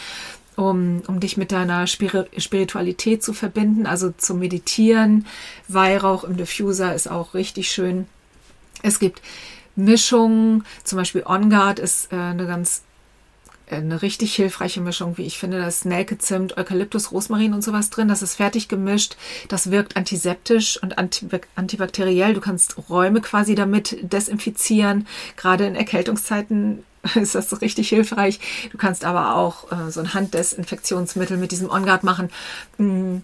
Um, 0.57 1.01
um 1.07 1.19
dich 1.19 1.35
mit 1.35 1.51
deiner 1.51 1.85
Spiritualität 1.85 3.21
zu 3.21 3.33
verbinden, 3.33 3.85
also 3.85 4.13
zu 4.15 4.35
meditieren. 4.35 5.25
Weihrauch 5.67 6.23
im 6.23 6.37
Diffuser 6.37 6.95
ist 6.95 7.11
auch 7.11 7.33
richtig 7.33 7.69
schön. 7.69 8.07
Es 8.81 8.99
gibt 8.99 9.21
Mischung. 9.75 10.63
Zum 10.83 10.97
Beispiel 10.97 11.23
On 11.25 11.49
Guard 11.49 11.79
ist 11.79 12.11
äh, 12.11 12.15
eine 12.15 12.47
ganz 12.47 12.83
äh, 13.67 13.75
eine 13.75 14.01
richtig 14.01 14.35
hilfreiche 14.35 14.81
Mischung, 14.81 15.17
wie 15.17 15.23
ich 15.25 15.37
finde. 15.37 15.59
Da 15.59 15.67
ist 15.67 15.85
Nelke, 15.85 16.17
Zimt, 16.17 16.57
Eukalyptus, 16.57 17.11
Rosmarin 17.11 17.53
und 17.53 17.63
sowas 17.63 17.89
drin. 17.89 18.07
Das 18.07 18.21
ist 18.21 18.35
fertig 18.35 18.67
gemischt. 18.67 19.17
Das 19.47 19.71
wirkt 19.71 19.97
antiseptisch 19.97 20.81
und 20.81 20.97
antibakteriell. 20.97 22.33
Du 22.33 22.41
kannst 22.41 22.89
Räume 22.89 23.21
quasi 23.21 23.55
damit 23.55 23.97
desinfizieren. 24.01 25.07
Gerade 25.35 25.65
in 25.65 25.75
Erkältungszeiten 25.75 26.83
ist 27.15 27.35
das 27.35 27.49
so 27.49 27.57
richtig 27.57 27.89
hilfreich. 27.89 28.39
Du 28.71 28.77
kannst 28.77 29.05
aber 29.05 29.35
auch 29.35 29.71
äh, 29.71 29.91
so 29.91 29.99
ein 29.99 30.13
Handdesinfektionsmittel 30.13 31.37
mit 31.37 31.51
diesem 31.51 31.69
On 31.69 31.85
Guard 31.85 32.03
machen. 32.03 32.29
Mm 32.77 33.17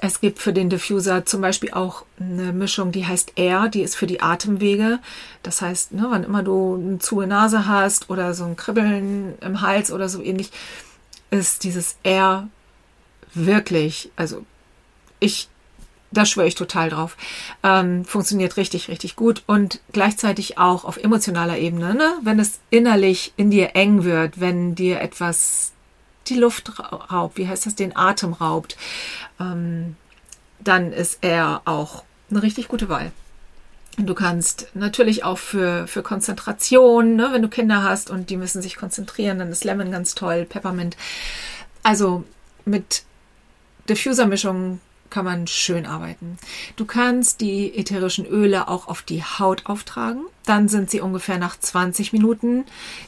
es 0.00 0.20
gibt 0.20 0.38
für 0.38 0.52
den 0.52 0.70
Diffuser 0.70 1.24
zum 1.24 1.40
Beispiel 1.40 1.72
auch 1.72 2.04
eine 2.18 2.52
Mischung, 2.52 2.92
die 2.92 3.06
heißt 3.06 3.32
Air, 3.36 3.68
die 3.68 3.82
ist 3.82 3.96
für 3.96 4.06
die 4.06 4.20
Atemwege. 4.20 4.98
Das 5.42 5.62
heißt, 5.62 5.92
ne, 5.92 6.06
wann 6.10 6.24
immer 6.24 6.42
du 6.42 6.74
eine 6.74 6.98
zuhe 6.98 7.26
Nase 7.26 7.66
hast 7.66 8.10
oder 8.10 8.34
so 8.34 8.44
ein 8.44 8.56
Kribbeln 8.56 9.34
im 9.40 9.60
Hals 9.60 9.90
oder 9.90 10.08
so 10.08 10.22
ähnlich, 10.22 10.50
ist 11.30 11.64
dieses 11.64 11.96
Air 12.02 12.48
wirklich, 13.34 14.10
also 14.16 14.44
ich, 15.20 15.48
da 16.12 16.24
schwöre 16.24 16.46
ich 16.46 16.54
total 16.54 16.90
drauf, 16.90 17.16
ähm, 17.62 18.04
funktioniert 18.04 18.56
richtig, 18.56 18.88
richtig 18.88 19.16
gut 19.16 19.42
und 19.46 19.80
gleichzeitig 19.92 20.58
auch 20.58 20.84
auf 20.84 20.96
emotionaler 20.96 21.58
Ebene, 21.58 21.94
ne? 21.94 22.14
wenn 22.22 22.38
es 22.38 22.60
innerlich 22.70 23.32
in 23.36 23.50
dir 23.50 23.74
eng 23.74 24.04
wird, 24.04 24.40
wenn 24.40 24.74
dir 24.74 25.00
etwas 25.00 25.73
die 26.28 26.36
Luft 26.36 26.72
raubt, 27.12 27.36
wie 27.36 27.48
heißt 27.48 27.66
das, 27.66 27.74
den 27.74 27.96
Atem 27.96 28.32
raubt, 28.32 28.76
ähm, 29.40 29.96
dann 30.60 30.92
ist 30.92 31.18
er 31.20 31.62
auch 31.64 32.04
eine 32.30 32.42
richtig 32.42 32.68
gute 32.68 32.88
Wahl. 32.88 33.12
Du 33.96 34.14
kannst 34.14 34.68
natürlich 34.74 35.22
auch 35.22 35.38
für, 35.38 35.86
für 35.86 36.02
Konzentration, 36.02 37.14
ne, 37.14 37.28
wenn 37.32 37.42
du 37.42 37.48
Kinder 37.48 37.84
hast 37.84 38.10
und 38.10 38.28
die 38.28 38.36
müssen 38.36 38.60
sich 38.60 38.76
konzentrieren, 38.76 39.38
dann 39.38 39.50
ist 39.50 39.64
Lemon 39.64 39.92
ganz 39.92 40.14
toll, 40.16 40.46
Peppermint. 40.46 40.96
Also 41.84 42.24
mit 42.64 43.04
Diffuser-Mischungen 43.88 44.80
kann 45.14 45.24
man 45.24 45.46
schön 45.46 45.86
arbeiten. 45.86 46.38
Du 46.74 46.86
kannst 46.86 47.40
die 47.40 47.78
ätherischen 47.78 48.26
Öle 48.26 48.66
auch 48.66 48.88
auf 48.88 49.02
die 49.02 49.22
Haut 49.22 49.66
auftragen. 49.66 50.22
Dann 50.44 50.68
sind 50.68 50.90
sie 50.90 51.00
ungefähr 51.00 51.38
nach 51.38 51.56
20 51.56 52.12
Minuten 52.12 52.64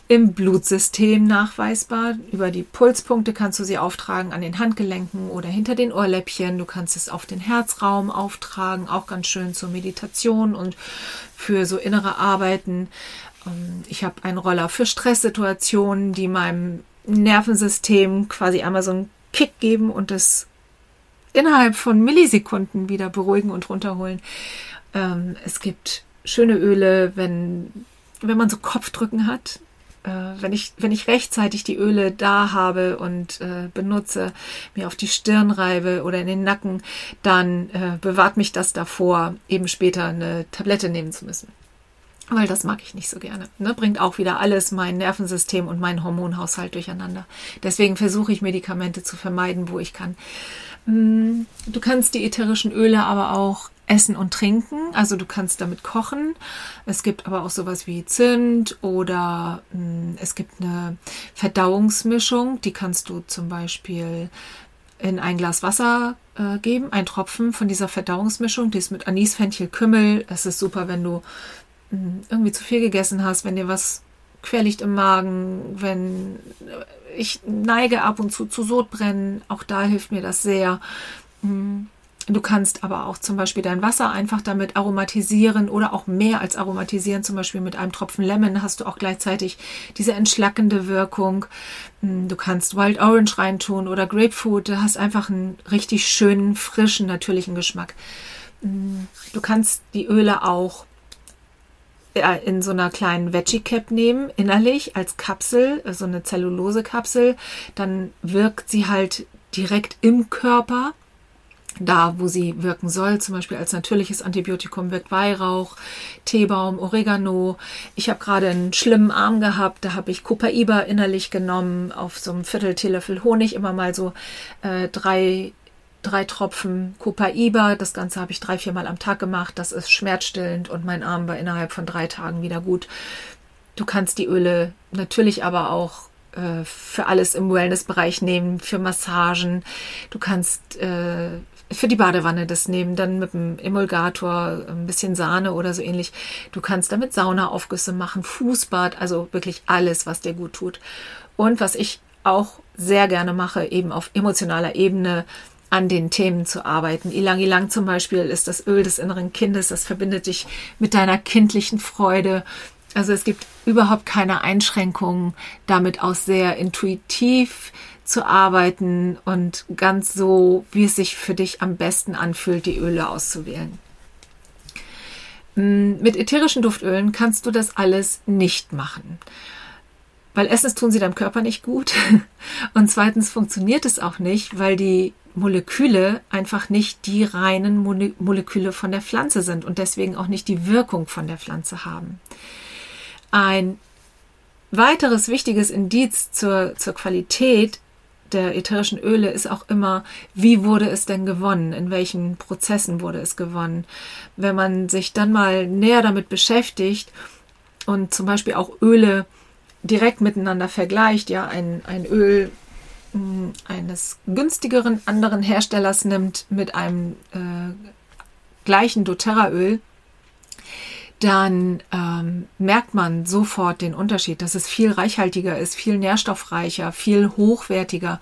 im 0.06 0.32
Blutsystem 0.32 1.26
nachweisbar. 1.26 2.14
Über 2.30 2.52
die 2.52 2.62
Pulspunkte 2.62 3.32
kannst 3.32 3.58
du 3.58 3.64
sie 3.64 3.76
auftragen 3.76 4.32
an 4.32 4.40
den 4.40 4.60
Handgelenken 4.60 5.30
oder 5.30 5.48
hinter 5.48 5.74
den 5.74 5.92
Ohrläppchen. 5.92 6.58
Du 6.58 6.64
kannst 6.64 6.94
es 6.94 7.08
auf 7.08 7.26
den 7.26 7.40
Herzraum 7.40 8.12
auftragen, 8.12 8.88
auch 8.88 9.08
ganz 9.08 9.26
schön 9.26 9.52
zur 9.52 9.70
Meditation 9.70 10.54
und 10.54 10.76
für 11.34 11.66
so 11.66 11.76
innere 11.76 12.18
Arbeiten. 12.18 12.86
Ähm, 13.46 13.82
ich 13.88 14.04
habe 14.04 14.22
einen 14.22 14.38
Roller 14.38 14.68
für 14.68 14.86
Stresssituationen, 14.86 16.12
die 16.12 16.28
meinem 16.28 16.84
Nervensystem 17.04 18.28
quasi 18.28 18.62
einmal 18.62 18.84
so 18.84 18.92
einen 18.92 19.10
Kick 19.32 19.58
geben 19.58 19.90
und 19.90 20.12
das 20.12 20.46
innerhalb 21.36 21.76
von 21.76 22.02
Millisekunden 22.02 22.88
wieder 22.88 23.10
beruhigen 23.10 23.50
und 23.50 23.68
runterholen. 23.68 24.20
Ähm, 24.94 25.36
es 25.44 25.60
gibt 25.60 26.04
schöne 26.24 26.54
Öle, 26.54 27.12
wenn, 27.14 27.72
wenn 28.20 28.36
man 28.36 28.50
so 28.50 28.56
Kopfdrücken 28.56 29.26
hat. 29.26 29.60
Äh, 30.04 30.10
wenn, 30.40 30.52
ich, 30.52 30.72
wenn 30.78 30.92
ich 30.92 31.08
rechtzeitig 31.08 31.64
die 31.64 31.76
Öle 31.76 32.12
da 32.12 32.52
habe 32.52 32.98
und 32.98 33.40
äh, 33.40 33.68
benutze, 33.74 34.32
mir 34.74 34.86
auf 34.86 34.96
die 34.96 35.08
Stirn 35.08 35.50
reibe 35.50 36.02
oder 36.02 36.18
in 36.18 36.26
den 36.26 36.44
Nacken, 36.44 36.82
dann 37.22 37.70
äh, 37.70 37.98
bewahrt 38.00 38.36
mich 38.36 38.52
das 38.52 38.72
davor, 38.72 39.34
eben 39.48 39.68
später 39.68 40.04
eine 40.06 40.46
Tablette 40.50 40.88
nehmen 40.88 41.12
zu 41.12 41.24
müssen 41.24 41.48
weil 42.28 42.46
das 42.48 42.64
mag 42.64 42.82
ich 42.82 42.94
nicht 42.94 43.08
so 43.08 43.18
gerne. 43.18 43.48
Ne? 43.58 43.72
Bringt 43.74 44.00
auch 44.00 44.18
wieder 44.18 44.40
alles 44.40 44.72
mein 44.72 44.98
Nervensystem 44.98 45.68
und 45.68 45.78
meinen 45.78 46.02
Hormonhaushalt 46.02 46.74
durcheinander. 46.74 47.26
Deswegen 47.62 47.96
versuche 47.96 48.32
ich 48.32 48.42
Medikamente 48.42 49.02
zu 49.02 49.16
vermeiden, 49.16 49.68
wo 49.68 49.78
ich 49.78 49.92
kann. 49.92 50.16
Mm, 50.86 51.42
du 51.66 51.80
kannst 51.80 52.14
die 52.14 52.24
ätherischen 52.24 52.72
Öle 52.72 53.02
aber 53.02 53.32
auch 53.32 53.70
essen 53.86 54.16
und 54.16 54.32
trinken. 54.32 54.78
Also 54.94 55.16
du 55.16 55.26
kannst 55.26 55.60
damit 55.60 55.82
kochen. 55.82 56.34
Es 56.86 57.02
gibt 57.02 57.26
aber 57.26 57.42
auch 57.42 57.50
sowas 57.50 57.86
wie 57.86 58.04
Zimt 58.04 58.78
oder 58.82 59.62
mh, 59.72 59.80
mm, 59.80 60.18
es 60.20 60.34
gibt 60.34 60.60
eine 60.60 60.96
Verdauungsmischung. 61.34 62.60
Die 62.62 62.72
kannst 62.72 63.08
du 63.08 63.22
zum 63.26 63.48
Beispiel 63.48 64.30
in 64.98 65.18
ein 65.18 65.36
Glas 65.36 65.62
Wasser 65.62 66.16
äh, 66.36 66.58
geben, 66.58 66.92
ein 66.92 67.06
Tropfen 67.06 67.52
von 67.52 67.68
dieser 67.68 67.88
Verdauungsmischung. 67.88 68.70
Die 68.70 68.78
ist 68.78 68.90
mit 68.90 69.06
Anis, 69.06 69.34
Fenchel, 69.34 69.68
Kümmel. 69.68 70.24
Es 70.28 70.46
ist 70.46 70.58
super, 70.58 70.88
wenn 70.88 71.02
du 71.02 71.22
mh, 71.90 71.98
mm, 71.98 72.20
irgendwie 72.30 72.52
zu 72.52 72.64
viel 72.64 72.80
gegessen 72.80 73.24
hast, 73.24 73.44
wenn 73.44 73.56
dir 73.56 73.68
was 73.68 74.02
querliegt 74.46 74.80
im 74.80 74.94
Magen, 74.94 75.74
wenn 75.76 76.38
ich 77.16 77.40
neige 77.46 78.02
ab 78.02 78.20
und 78.20 78.32
zu 78.32 78.46
zu 78.46 78.62
Sodbrennen, 78.62 79.42
auch 79.48 79.62
da 79.62 79.82
hilft 79.82 80.12
mir 80.12 80.22
das 80.22 80.42
sehr. 80.42 80.80
Mm. 81.42 81.86
Du 82.28 82.40
kannst 82.40 82.82
aber 82.82 83.06
auch 83.06 83.18
zum 83.18 83.36
Beispiel 83.36 83.62
dein 83.62 83.82
Wasser 83.82 84.10
einfach 84.10 84.40
damit 84.40 84.74
aromatisieren 84.74 85.68
oder 85.68 85.92
auch 85.92 86.08
mehr 86.08 86.40
als 86.40 86.56
aromatisieren. 86.56 87.22
Zum 87.22 87.36
Beispiel 87.36 87.60
mit 87.60 87.76
einem 87.76 87.92
Tropfen 87.92 88.24
Lemon 88.24 88.62
hast 88.62 88.80
du 88.80 88.84
auch 88.84 88.98
gleichzeitig 88.98 89.58
diese 89.96 90.12
entschlackende 90.12 90.88
Wirkung. 90.88 91.46
Mm, 92.00 92.26
du 92.26 92.34
kannst 92.34 92.74
Wild 92.74 93.00
Orange 93.00 93.38
reintun 93.38 93.86
oder 93.86 94.08
Grapefruit. 94.08 94.68
Du 94.68 94.82
hast 94.82 94.96
einfach 94.96 95.30
einen 95.30 95.56
richtig 95.70 96.08
schönen, 96.08 96.56
frischen, 96.56 97.06
natürlichen 97.06 97.54
Geschmack. 97.54 97.94
Mm, 98.60 99.04
du 99.32 99.40
kannst 99.40 99.82
die 99.94 100.06
Öle 100.06 100.42
auch 100.42 100.84
in 102.44 102.62
so 102.62 102.70
einer 102.70 102.90
kleinen 102.90 103.32
Veggie 103.32 103.60
Cap 103.60 103.90
nehmen, 103.90 104.30
innerlich 104.36 104.96
als 104.96 105.16
Kapsel, 105.16 105.80
so 105.82 105.88
also 105.88 106.04
eine 106.06 106.22
Zellulose-Kapsel, 106.22 107.36
dann 107.74 108.12
wirkt 108.22 108.70
sie 108.70 108.86
halt 108.86 109.26
direkt 109.56 109.96
im 110.00 110.30
Körper, 110.30 110.92
da 111.78 112.14
wo 112.18 112.28
sie 112.28 112.62
wirken 112.62 112.88
soll. 112.88 113.18
Zum 113.20 113.34
Beispiel 113.34 113.58
als 113.58 113.72
natürliches 113.72 114.22
Antibiotikum 114.22 114.90
wirkt 114.90 115.10
Weihrauch, 115.10 115.76
Teebaum, 116.24 116.78
Oregano. 116.78 117.56
Ich 117.94 118.08
habe 118.08 118.18
gerade 118.18 118.48
einen 118.48 118.72
schlimmen 118.72 119.10
Arm 119.10 119.40
gehabt, 119.40 119.84
da 119.84 119.94
habe 119.94 120.10
ich 120.10 120.24
Copaiba 120.24 120.80
innerlich 120.80 121.30
genommen, 121.30 121.92
auf 121.92 122.18
so 122.18 122.32
einem 122.32 122.44
Viertel 122.44 122.74
Teelöffel 122.74 123.24
Honig 123.24 123.54
immer 123.54 123.72
mal 123.72 123.94
so 123.94 124.12
äh, 124.62 124.88
drei 124.88 125.52
drei 126.06 126.24
Tropfen 126.24 126.94
Copaiba. 126.98 127.74
Das 127.74 127.92
Ganze 127.92 128.20
habe 128.20 128.32
ich 128.32 128.40
drei, 128.40 128.58
viermal 128.58 128.86
am 128.86 128.98
Tag 128.98 129.18
gemacht. 129.18 129.58
Das 129.58 129.72
ist 129.72 129.90
schmerzstillend 129.90 130.68
und 130.68 130.84
mein 130.84 131.02
Arm 131.02 131.28
war 131.28 131.36
innerhalb 131.36 131.72
von 131.72 131.86
drei 131.86 132.06
Tagen 132.06 132.42
wieder 132.42 132.60
gut. 132.60 132.88
Du 133.74 133.84
kannst 133.84 134.18
die 134.18 134.26
Öle 134.26 134.72
natürlich 134.90 135.44
aber 135.44 135.70
auch 135.70 136.08
äh, 136.32 136.64
für 136.64 137.06
alles 137.06 137.34
im 137.34 137.52
Wellnessbereich 137.52 138.22
nehmen, 138.22 138.60
für 138.60 138.78
Massagen. 138.78 139.64
Du 140.10 140.18
kannst 140.18 140.76
äh, 140.76 141.30
für 141.72 141.88
die 141.88 141.96
Badewanne 141.96 142.46
das 142.46 142.68
nehmen, 142.68 142.94
dann 142.94 143.18
mit 143.18 143.34
einem 143.34 143.58
Emulgator, 143.58 144.64
ein 144.68 144.86
bisschen 144.86 145.16
Sahne 145.16 145.52
oder 145.52 145.74
so 145.74 145.82
ähnlich. 145.82 146.12
Du 146.52 146.60
kannst 146.60 146.92
damit 146.92 147.12
Saunaaufgüsse 147.12 147.92
machen, 147.92 148.22
Fußbad, 148.22 149.00
also 149.00 149.28
wirklich 149.32 149.62
alles, 149.66 150.06
was 150.06 150.20
dir 150.20 150.32
gut 150.32 150.52
tut. 150.52 150.80
Und 151.36 151.60
was 151.60 151.74
ich 151.74 152.00
auch 152.22 152.60
sehr 152.76 153.08
gerne 153.08 153.32
mache, 153.32 153.66
eben 153.66 153.92
auf 153.92 154.10
emotionaler 154.14 154.74
Ebene, 154.74 155.24
an 155.70 155.88
den 155.88 156.10
Themen 156.10 156.46
zu 156.46 156.64
arbeiten. 156.64 157.10
Ilang 157.10 157.40
Ilang 157.40 157.70
zum 157.70 157.86
Beispiel 157.86 158.20
ist 158.20 158.48
das 158.48 158.66
Öl 158.66 158.82
des 158.82 158.98
inneren 158.98 159.32
Kindes, 159.32 159.68
das 159.68 159.84
verbindet 159.84 160.26
dich 160.26 160.46
mit 160.78 160.94
deiner 160.94 161.18
kindlichen 161.18 161.78
Freude. 161.78 162.44
Also 162.94 163.12
es 163.12 163.24
gibt 163.24 163.46
überhaupt 163.66 164.06
keine 164.06 164.42
Einschränkungen, 164.42 165.34
damit 165.66 166.02
auch 166.02 166.14
sehr 166.14 166.56
intuitiv 166.56 167.72
zu 168.04 168.24
arbeiten 168.24 169.18
und 169.24 169.64
ganz 169.76 170.14
so, 170.14 170.64
wie 170.70 170.84
es 170.84 170.96
sich 170.96 171.16
für 171.16 171.34
dich 171.34 171.60
am 171.60 171.76
besten 171.76 172.14
anfühlt, 172.14 172.64
die 172.64 172.78
Öle 172.78 173.08
auszuwählen. 173.08 173.78
Mm, 175.56 176.00
mit 176.00 176.16
ätherischen 176.16 176.62
Duftölen 176.62 177.12
kannst 177.12 177.46
du 177.46 177.50
das 177.50 177.76
alles 177.76 178.20
nicht 178.26 178.72
machen. 178.72 179.18
Weil 180.34 180.46
erstens 180.46 180.74
tun 180.74 180.90
sie 180.90 180.98
deinem 180.98 181.14
Körper 181.14 181.42
nicht 181.42 181.62
gut 181.62 181.92
und 182.74 182.88
zweitens 182.90 183.30
funktioniert 183.30 183.84
es 183.84 183.98
auch 183.98 184.18
nicht, 184.18 184.58
weil 184.58 184.76
die 184.76 185.12
Moleküle 185.36 186.22
einfach 186.30 186.70
nicht 186.70 187.06
die 187.06 187.22
reinen 187.22 187.76
Mole 187.78 188.14
Moleküle 188.18 188.72
von 188.72 188.90
der 188.90 189.02
Pflanze 189.02 189.42
sind 189.42 189.64
und 189.64 189.78
deswegen 189.78 190.16
auch 190.16 190.26
nicht 190.26 190.48
die 190.48 190.66
Wirkung 190.66 191.06
von 191.06 191.26
der 191.26 191.36
Pflanze 191.36 191.84
haben. 191.84 192.18
Ein 193.30 193.78
weiteres 194.70 195.28
wichtiges 195.28 195.70
Indiz 195.70 196.32
zur, 196.32 196.74
zur 196.76 196.94
Qualität 196.94 197.80
der 198.32 198.56
ätherischen 198.56 198.98
Öle 198.98 199.30
ist 199.30 199.48
auch 199.48 199.68
immer, 199.68 200.04
wie 200.34 200.64
wurde 200.64 200.88
es 200.88 201.06
denn 201.06 201.26
gewonnen? 201.26 201.72
In 201.72 201.90
welchen 201.90 202.36
Prozessen 202.36 203.00
wurde 203.00 203.20
es 203.20 203.36
gewonnen? 203.36 203.84
Wenn 204.36 204.56
man 204.56 204.88
sich 204.88 205.12
dann 205.12 205.32
mal 205.32 205.66
näher 205.66 206.02
damit 206.02 206.28
beschäftigt 206.28 207.12
und 207.84 208.12
zum 208.12 208.26
Beispiel 208.26 208.54
auch 208.54 208.70
Öle 208.82 209.26
direkt 209.82 210.20
miteinander 210.20 210.68
vergleicht, 210.68 211.30
ja, 211.30 211.46
ein, 211.46 211.82
ein 211.86 212.04
Öl 212.06 212.50
eines 213.66 214.18
günstigeren 214.26 215.00
anderen 215.06 215.42
Herstellers 215.42 216.04
nimmt 216.04 216.46
mit 216.50 216.74
einem 216.74 217.16
äh, 217.32 217.72
gleichen 218.64 219.04
doTERRA-Öl, 219.04 219.80
dann 221.20 221.82
ähm, 221.92 222.46
merkt 222.58 222.92
man 222.92 223.24
sofort 223.24 223.80
den 223.80 223.94
Unterschied, 223.94 224.42
dass 224.42 224.54
es 224.54 224.68
viel 224.68 224.92
reichhaltiger 224.92 225.58
ist, 225.58 225.74
viel 225.74 225.98
nährstoffreicher, 225.98 226.92
viel 226.92 227.30
hochwertiger. 227.36 228.20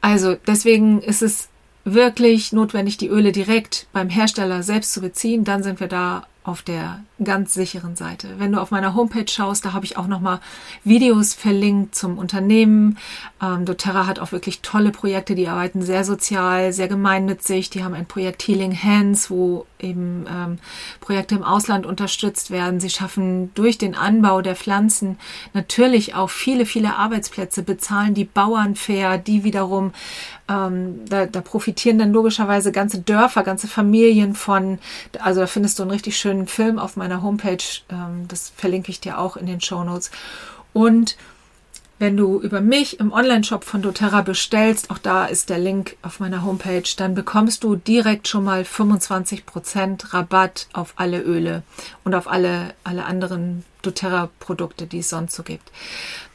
Also 0.00 0.36
deswegen 0.46 1.02
ist 1.02 1.22
es 1.22 1.48
wirklich 1.84 2.52
notwendig, 2.52 2.98
die 2.98 3.08
Öle 3.08 3.32
direkt 3.32 3.88
beim 3.92 4.08
Hersteller 4.08 4.62
selbst 4.62 4.92
zu 4.92 5.00
beziehen. 5.00 5.42
Dann 5.42 5.64
sind 5.64 5.80
wir 5.80 5.88
da 5.88 6.28
auf 6.44 6.62
der 6.62 7.00
ganz 7.22 7.54
sicheren 7.54 7.94
Seite. 7.94 8.28
Wenn 8.38 8.52
du 8.52 8.60
auf 8.60 8.72
meiner 8.72 8.94
Homepage 8.94 9.28
schaust, 9.28 9.64
da 9.64 9.72
habe 9.72 9.84
ich 9.84 9.96
auch 9.96 10.08
nochmal 10.08 10.40
Videos 10.82 11.34
verlinkt 11.34 11.94
zum 11.94 12.18
Unternehmen. 12.18 12.98
Ähm, 13.40 13.64
doTERRA 13.64 14.06
hat 14.06 14.18
auch 14.18 14.32
wirklich 14.32 14.60
tolle 14.60 14.90
Projekte, 14.90 15.36
die 15.36 15.46
arbeiten 15.46 15.82
sehr 15.82 16.04
sozial, 16.04 16.72
sehr 16.72 16.88
gemeinnützig. 16.88 17.70
Die 17.70 17.84
haben 17.84 17.94
ein 17.94 18.06
Projekt 18.06 18.42
Healing 18.42 18.76
Hands, 18.76 19.30
wo 19.30 19.66
eben 19.78 20.26
ähm, 20.28 20.58
Projekte 21.00 21.36
im 21.36 21.44
Ausland 21.44 21.86
unterstützt 21.86 22.50
werden. 22.50 22.80
Sie 22.80 22.90
schaffen 22.90 23.54
durch 23.54 23.78
den 23.78 23.94
Anbau 23.94 24.42
der 24.42 24.56
Pflanzen 24.56 25.18
natürlich 25.54 26.14
auch 26.14 26.30
viele, 26.30 26.66
viele 26.66 26.96
Arbeitsplätze, 26.96 27.62
bezahlen 27.62 28.14
die 28.14 28.24
Bauern 28.24 28.74
fair, 28.74 29.18
die 29.18 29.44
wiederum, 29.44 29.92
ähm, 30.48 31.00
da, 31.08 31.26
da 31.26 31.40
profitieren 31.40 31.98
dann 31.98 32.12
logischerweise 32.12 32.72
ganze 32.72 33.00
Dörfer, 33.00 33.42
ganze 33.42 33.68
Familien 33.68 34.34
von. 34.34 34.78
Also 35.20 35.40
da 35.40 35.46
findest 35.46 35.78
du 35.78 35.82
einen 35.82 35.92
richtig 35.92 36.16
schönen 36.16 36.46
Film 36.46 36.78
auf 36.78 36.96
meiner 36.96 37.22
Homepage. 37.22 37.62
Ähm, 37.90 38.26
das 38.28 38.52
verlinke 38.56 38.90
ich 38.90 39.00
dir 39.00 39.18
auch 39.18 39.36
in 39.36 39.46
den 39.46 39.60
Show 39.60 39.84
Notes. 39.84 40.10
Und 40.72 41.16
wenn 42.02 42.16
du 42.16 42.40
über 42.40 42.60
mich 42.60 42.98
im 42.98 43.12
Online-Shop 43.12 43.62
von 43.62 43.80
doTERRA 43.80 44.22
bestellst, 44.22 44.90
auch 44.90 44.98
da 44.98 45.26
ist 45.26 45.50
der 45.50 45.58
Link 45.58 45.96
auf 46.02 46.18
meiner 46.18 46.42
Homepage, 46.42 46.82
dann 46.96 47.14
bekommst 47.14 47.62
du 47.62 47.76
direkt 47.76 48.26
schon 48.26 48.42
mal 48.42 48.62
25% 48.62 50.12
Rabatt 50.12 50.66
auf 50.72 50.94
alle 50.96 51.20
Öle 51.20 51.62
und 52.02 52.16
auf 52.16 52.26
alle, 52.26 52.74
alle 52.82 53.04
anderen 53.04 53.64
doTERRA-Produkte, 53.82 54.88
die 54.88 54.98
es 54.98 55.10
sonst 55.10 55.36
so 55.36 55.44
gibt. 55.44 55.70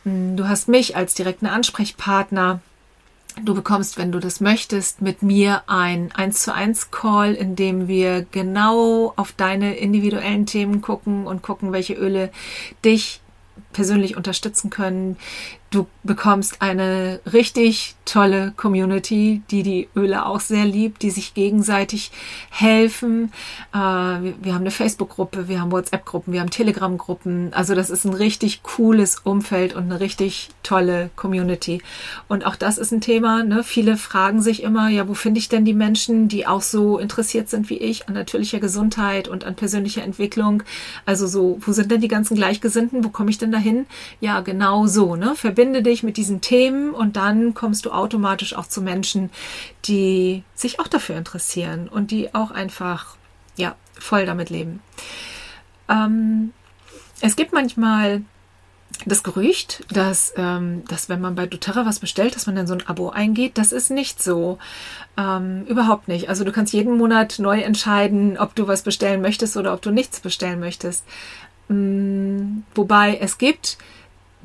Hm, 0.03 0.37
du 0.37 0.47
hast 0.47 0.69
mich 0.69 0.95
als 0.95 1.15
direkten 1.15 1.47
Ansprechpartner 1.47 2.61
Du 3.43 3.53
bekommst, 3.53 3.97
wenn 3.97 4.11
du 4.11 4.19
das 4.19 4.41
möchtest, 4.41 5.01
mit 5.01 5.21
mir 5.21 5.63
ein 5.67 6.11
1 6.11 6.41
zu 6.41 6.53
1 6.53 6.91
Call, 6.91 7.33
in 7.35 7.55
dem 7.55 7.87
wir 7.87 8.25
genau 8.31 9.13
auf 9.15 9.31
deine 9.31 9.77
individuellen 9.77 10.45
Themen 10.45 10.81
gucken 10.81 11.27
und 11.27 11.43
gucken, 11.43 11.71
welche 11.71 11.93
Öle 11.93 12.31
dich 12.83 13.21
persönlich 13.73 14.17
unterstützen 14.17 14.69
können, 14.69 15.17
Du 15.69 15.85
bekommst 16.03 16.61
eine 16.61 17.19
richtig 17.33 17.95
tolle 18.05 18.53
Community, 18.55 19.41
die 19.51 19.63
die 19.63 19.89
Öle 19.95 20.25
auch 20.25 20.39
sehr 20.39 20.63
liebt, 20.63 21.01
die 21.01 21.09
sich 21.09 21.33
gegenseitig 21.33 22.11
helfen. 22.49 23.33
Äh, 23.73 23.77
wir 23.77 24.53
haben 24.53 24.61
eine 24.61 24.71
Facebook-Gruppe, 24.71 25.49
wir 25.49 25.59
haben 25.59 25.73
WhatsApp-Gruppen, 25.73 26.31
wir 26.31 26.39
haben 26.39 26.49
Telegram-Gruppen. 26.49 27.51
Also 27.53 27.75
das 27.75 27.89
ist 27.89 28.05
ein 28.05 28.13
richtig 28.13 28.63
cooles 28.63 29.19
Umfeld 29.19 29.75
und 29.75 29.83
eine 29.83 29.99
richtig 29.99 30.49
tolle 30.63 31.09
Community. 31.17 31.81
Und 32.29 32.45
auch 32.45 32.55
das 32.55 32.77
ist 32.77 32.93
ein 32.93 33.01
Thema. 33.01 33.43
Ne? 33.43 33.61
Viele 33.63 33.97
fragen 33.97 34.41
sich 34.41 34.63
immer, 34.63 34.87
ja, 34.87 35.09
wo 35.09 35.15
finde 35.15 35.39
ich 35.39 35.49
denn 35.49 35.65
die 35.65 35.73
Menschen, 35.73 36.29
die 36.29 36.47
auch 36.47 36.61
so 36.61 36.97
interessiert 36.97 37.49
sind 37.49 37.69
wie 37.69 37.77
ich 37.77 38.07
an 38.07 38.13
natürlicher 38.13 38.61
Gesundheit 38.61 39.27
und 39.27 39.43
an 39.43 39.55
persönlicher 39.55 40.03
Entwicklung? 40.03 40.63
Also 41.05 41.27
so, 41.27 41.57
wo 41.59 41.73
sind 41.73 41.91
denn 41.91 41.99
die 41.99 42.07
ganzen 42.07 42.37
Gleichgesinnten? 42.37 43.03
Wo 43.03 43.09
komme 43.09 43.31
ich 43.31 43.37
denn 43.37 43.51
dahin? 43.51 43.85
Ja, 44.21 44.39
genau 44.39 44.87
so. 44.87 45.17
Ne? 45.17 45.35
Verbinde 45.57 45.81
dich 45.81 46.03
mit 46.03 46.17
diesen 46.17 46.39
Themen 46.39 46.91
und 46.91 47.15
dann 47.15 47.55
kommst 47.55 47.87
du 47.87 47.91
automatisch 47.91 48.53
auch 48.53 48.67
zu 48.67 48.79
Menschen, 48.79 49.31
die 49.85 50.43
sich 50.53 50.79
auch 50.79 50.87
dafür 50.87 51.17
interessieren 51.17 51.87
und 51.87 52.11
die 52.11 52.35
auch 52.35 52.51
einfach, 52.51 53.15
ja, 53.55 53.75
voll 53.99 54.27
damit 54.27 54.51
leben. 54.51 54.81
Ähm, 55.89 56.53
es 57.21 57.35
gibt 57.35 57.53
manchmal 57.53 58.21
das 59.07 59.23
Gerücht, 59.23 59.83
dass, 59.91 60.31
ähm, 60.37 60.83
dass 60.89 61.09
wenn 61.09 61.21
man 61.21 61.33
bei 61.33 61.47
doTERRA 61.47 61.87
was 61.87 61.97
bestellt, 61.97 62.35
dass 62.35 62.45
man 62.45 62.55
dann 62.55 62.67
so 62.67 62.75
ein 62.75 62.85
Abo 62.85 63.09
eingeht. 63.09 63.57
Das 63.57 63.71
ist 63.71 63.89
nicht 63.89 64.21
so. 64.21 64.59
Ähm, 65.17 65.65
überhaupt 65.65 66.07
nicht. 66.07 66.29
Also 66.29 66.43
du 66.43 66.51
kannst 66.51 66.71
jeden 66.71 66.97
Monat 66.97 67.39
neu 67.39 67.61
entscheiden, 67.61 68.37
ob 68.37 68.53
du 68.53 68.67
was 68.67 68.83
bestellen 68.83 69.23
möchtest 69.23 69.57
oder 69.57 69.73
ob 69.73 69.81
du 69.81 69.89
nichts 69.89 70.19
bestellen 70.19 70.59
möchtest. 70.59 71.03
Ähm, 71.67 72.63
wobei 72.75 73.17
es 73.17 73.39
gibt 73.39 73.79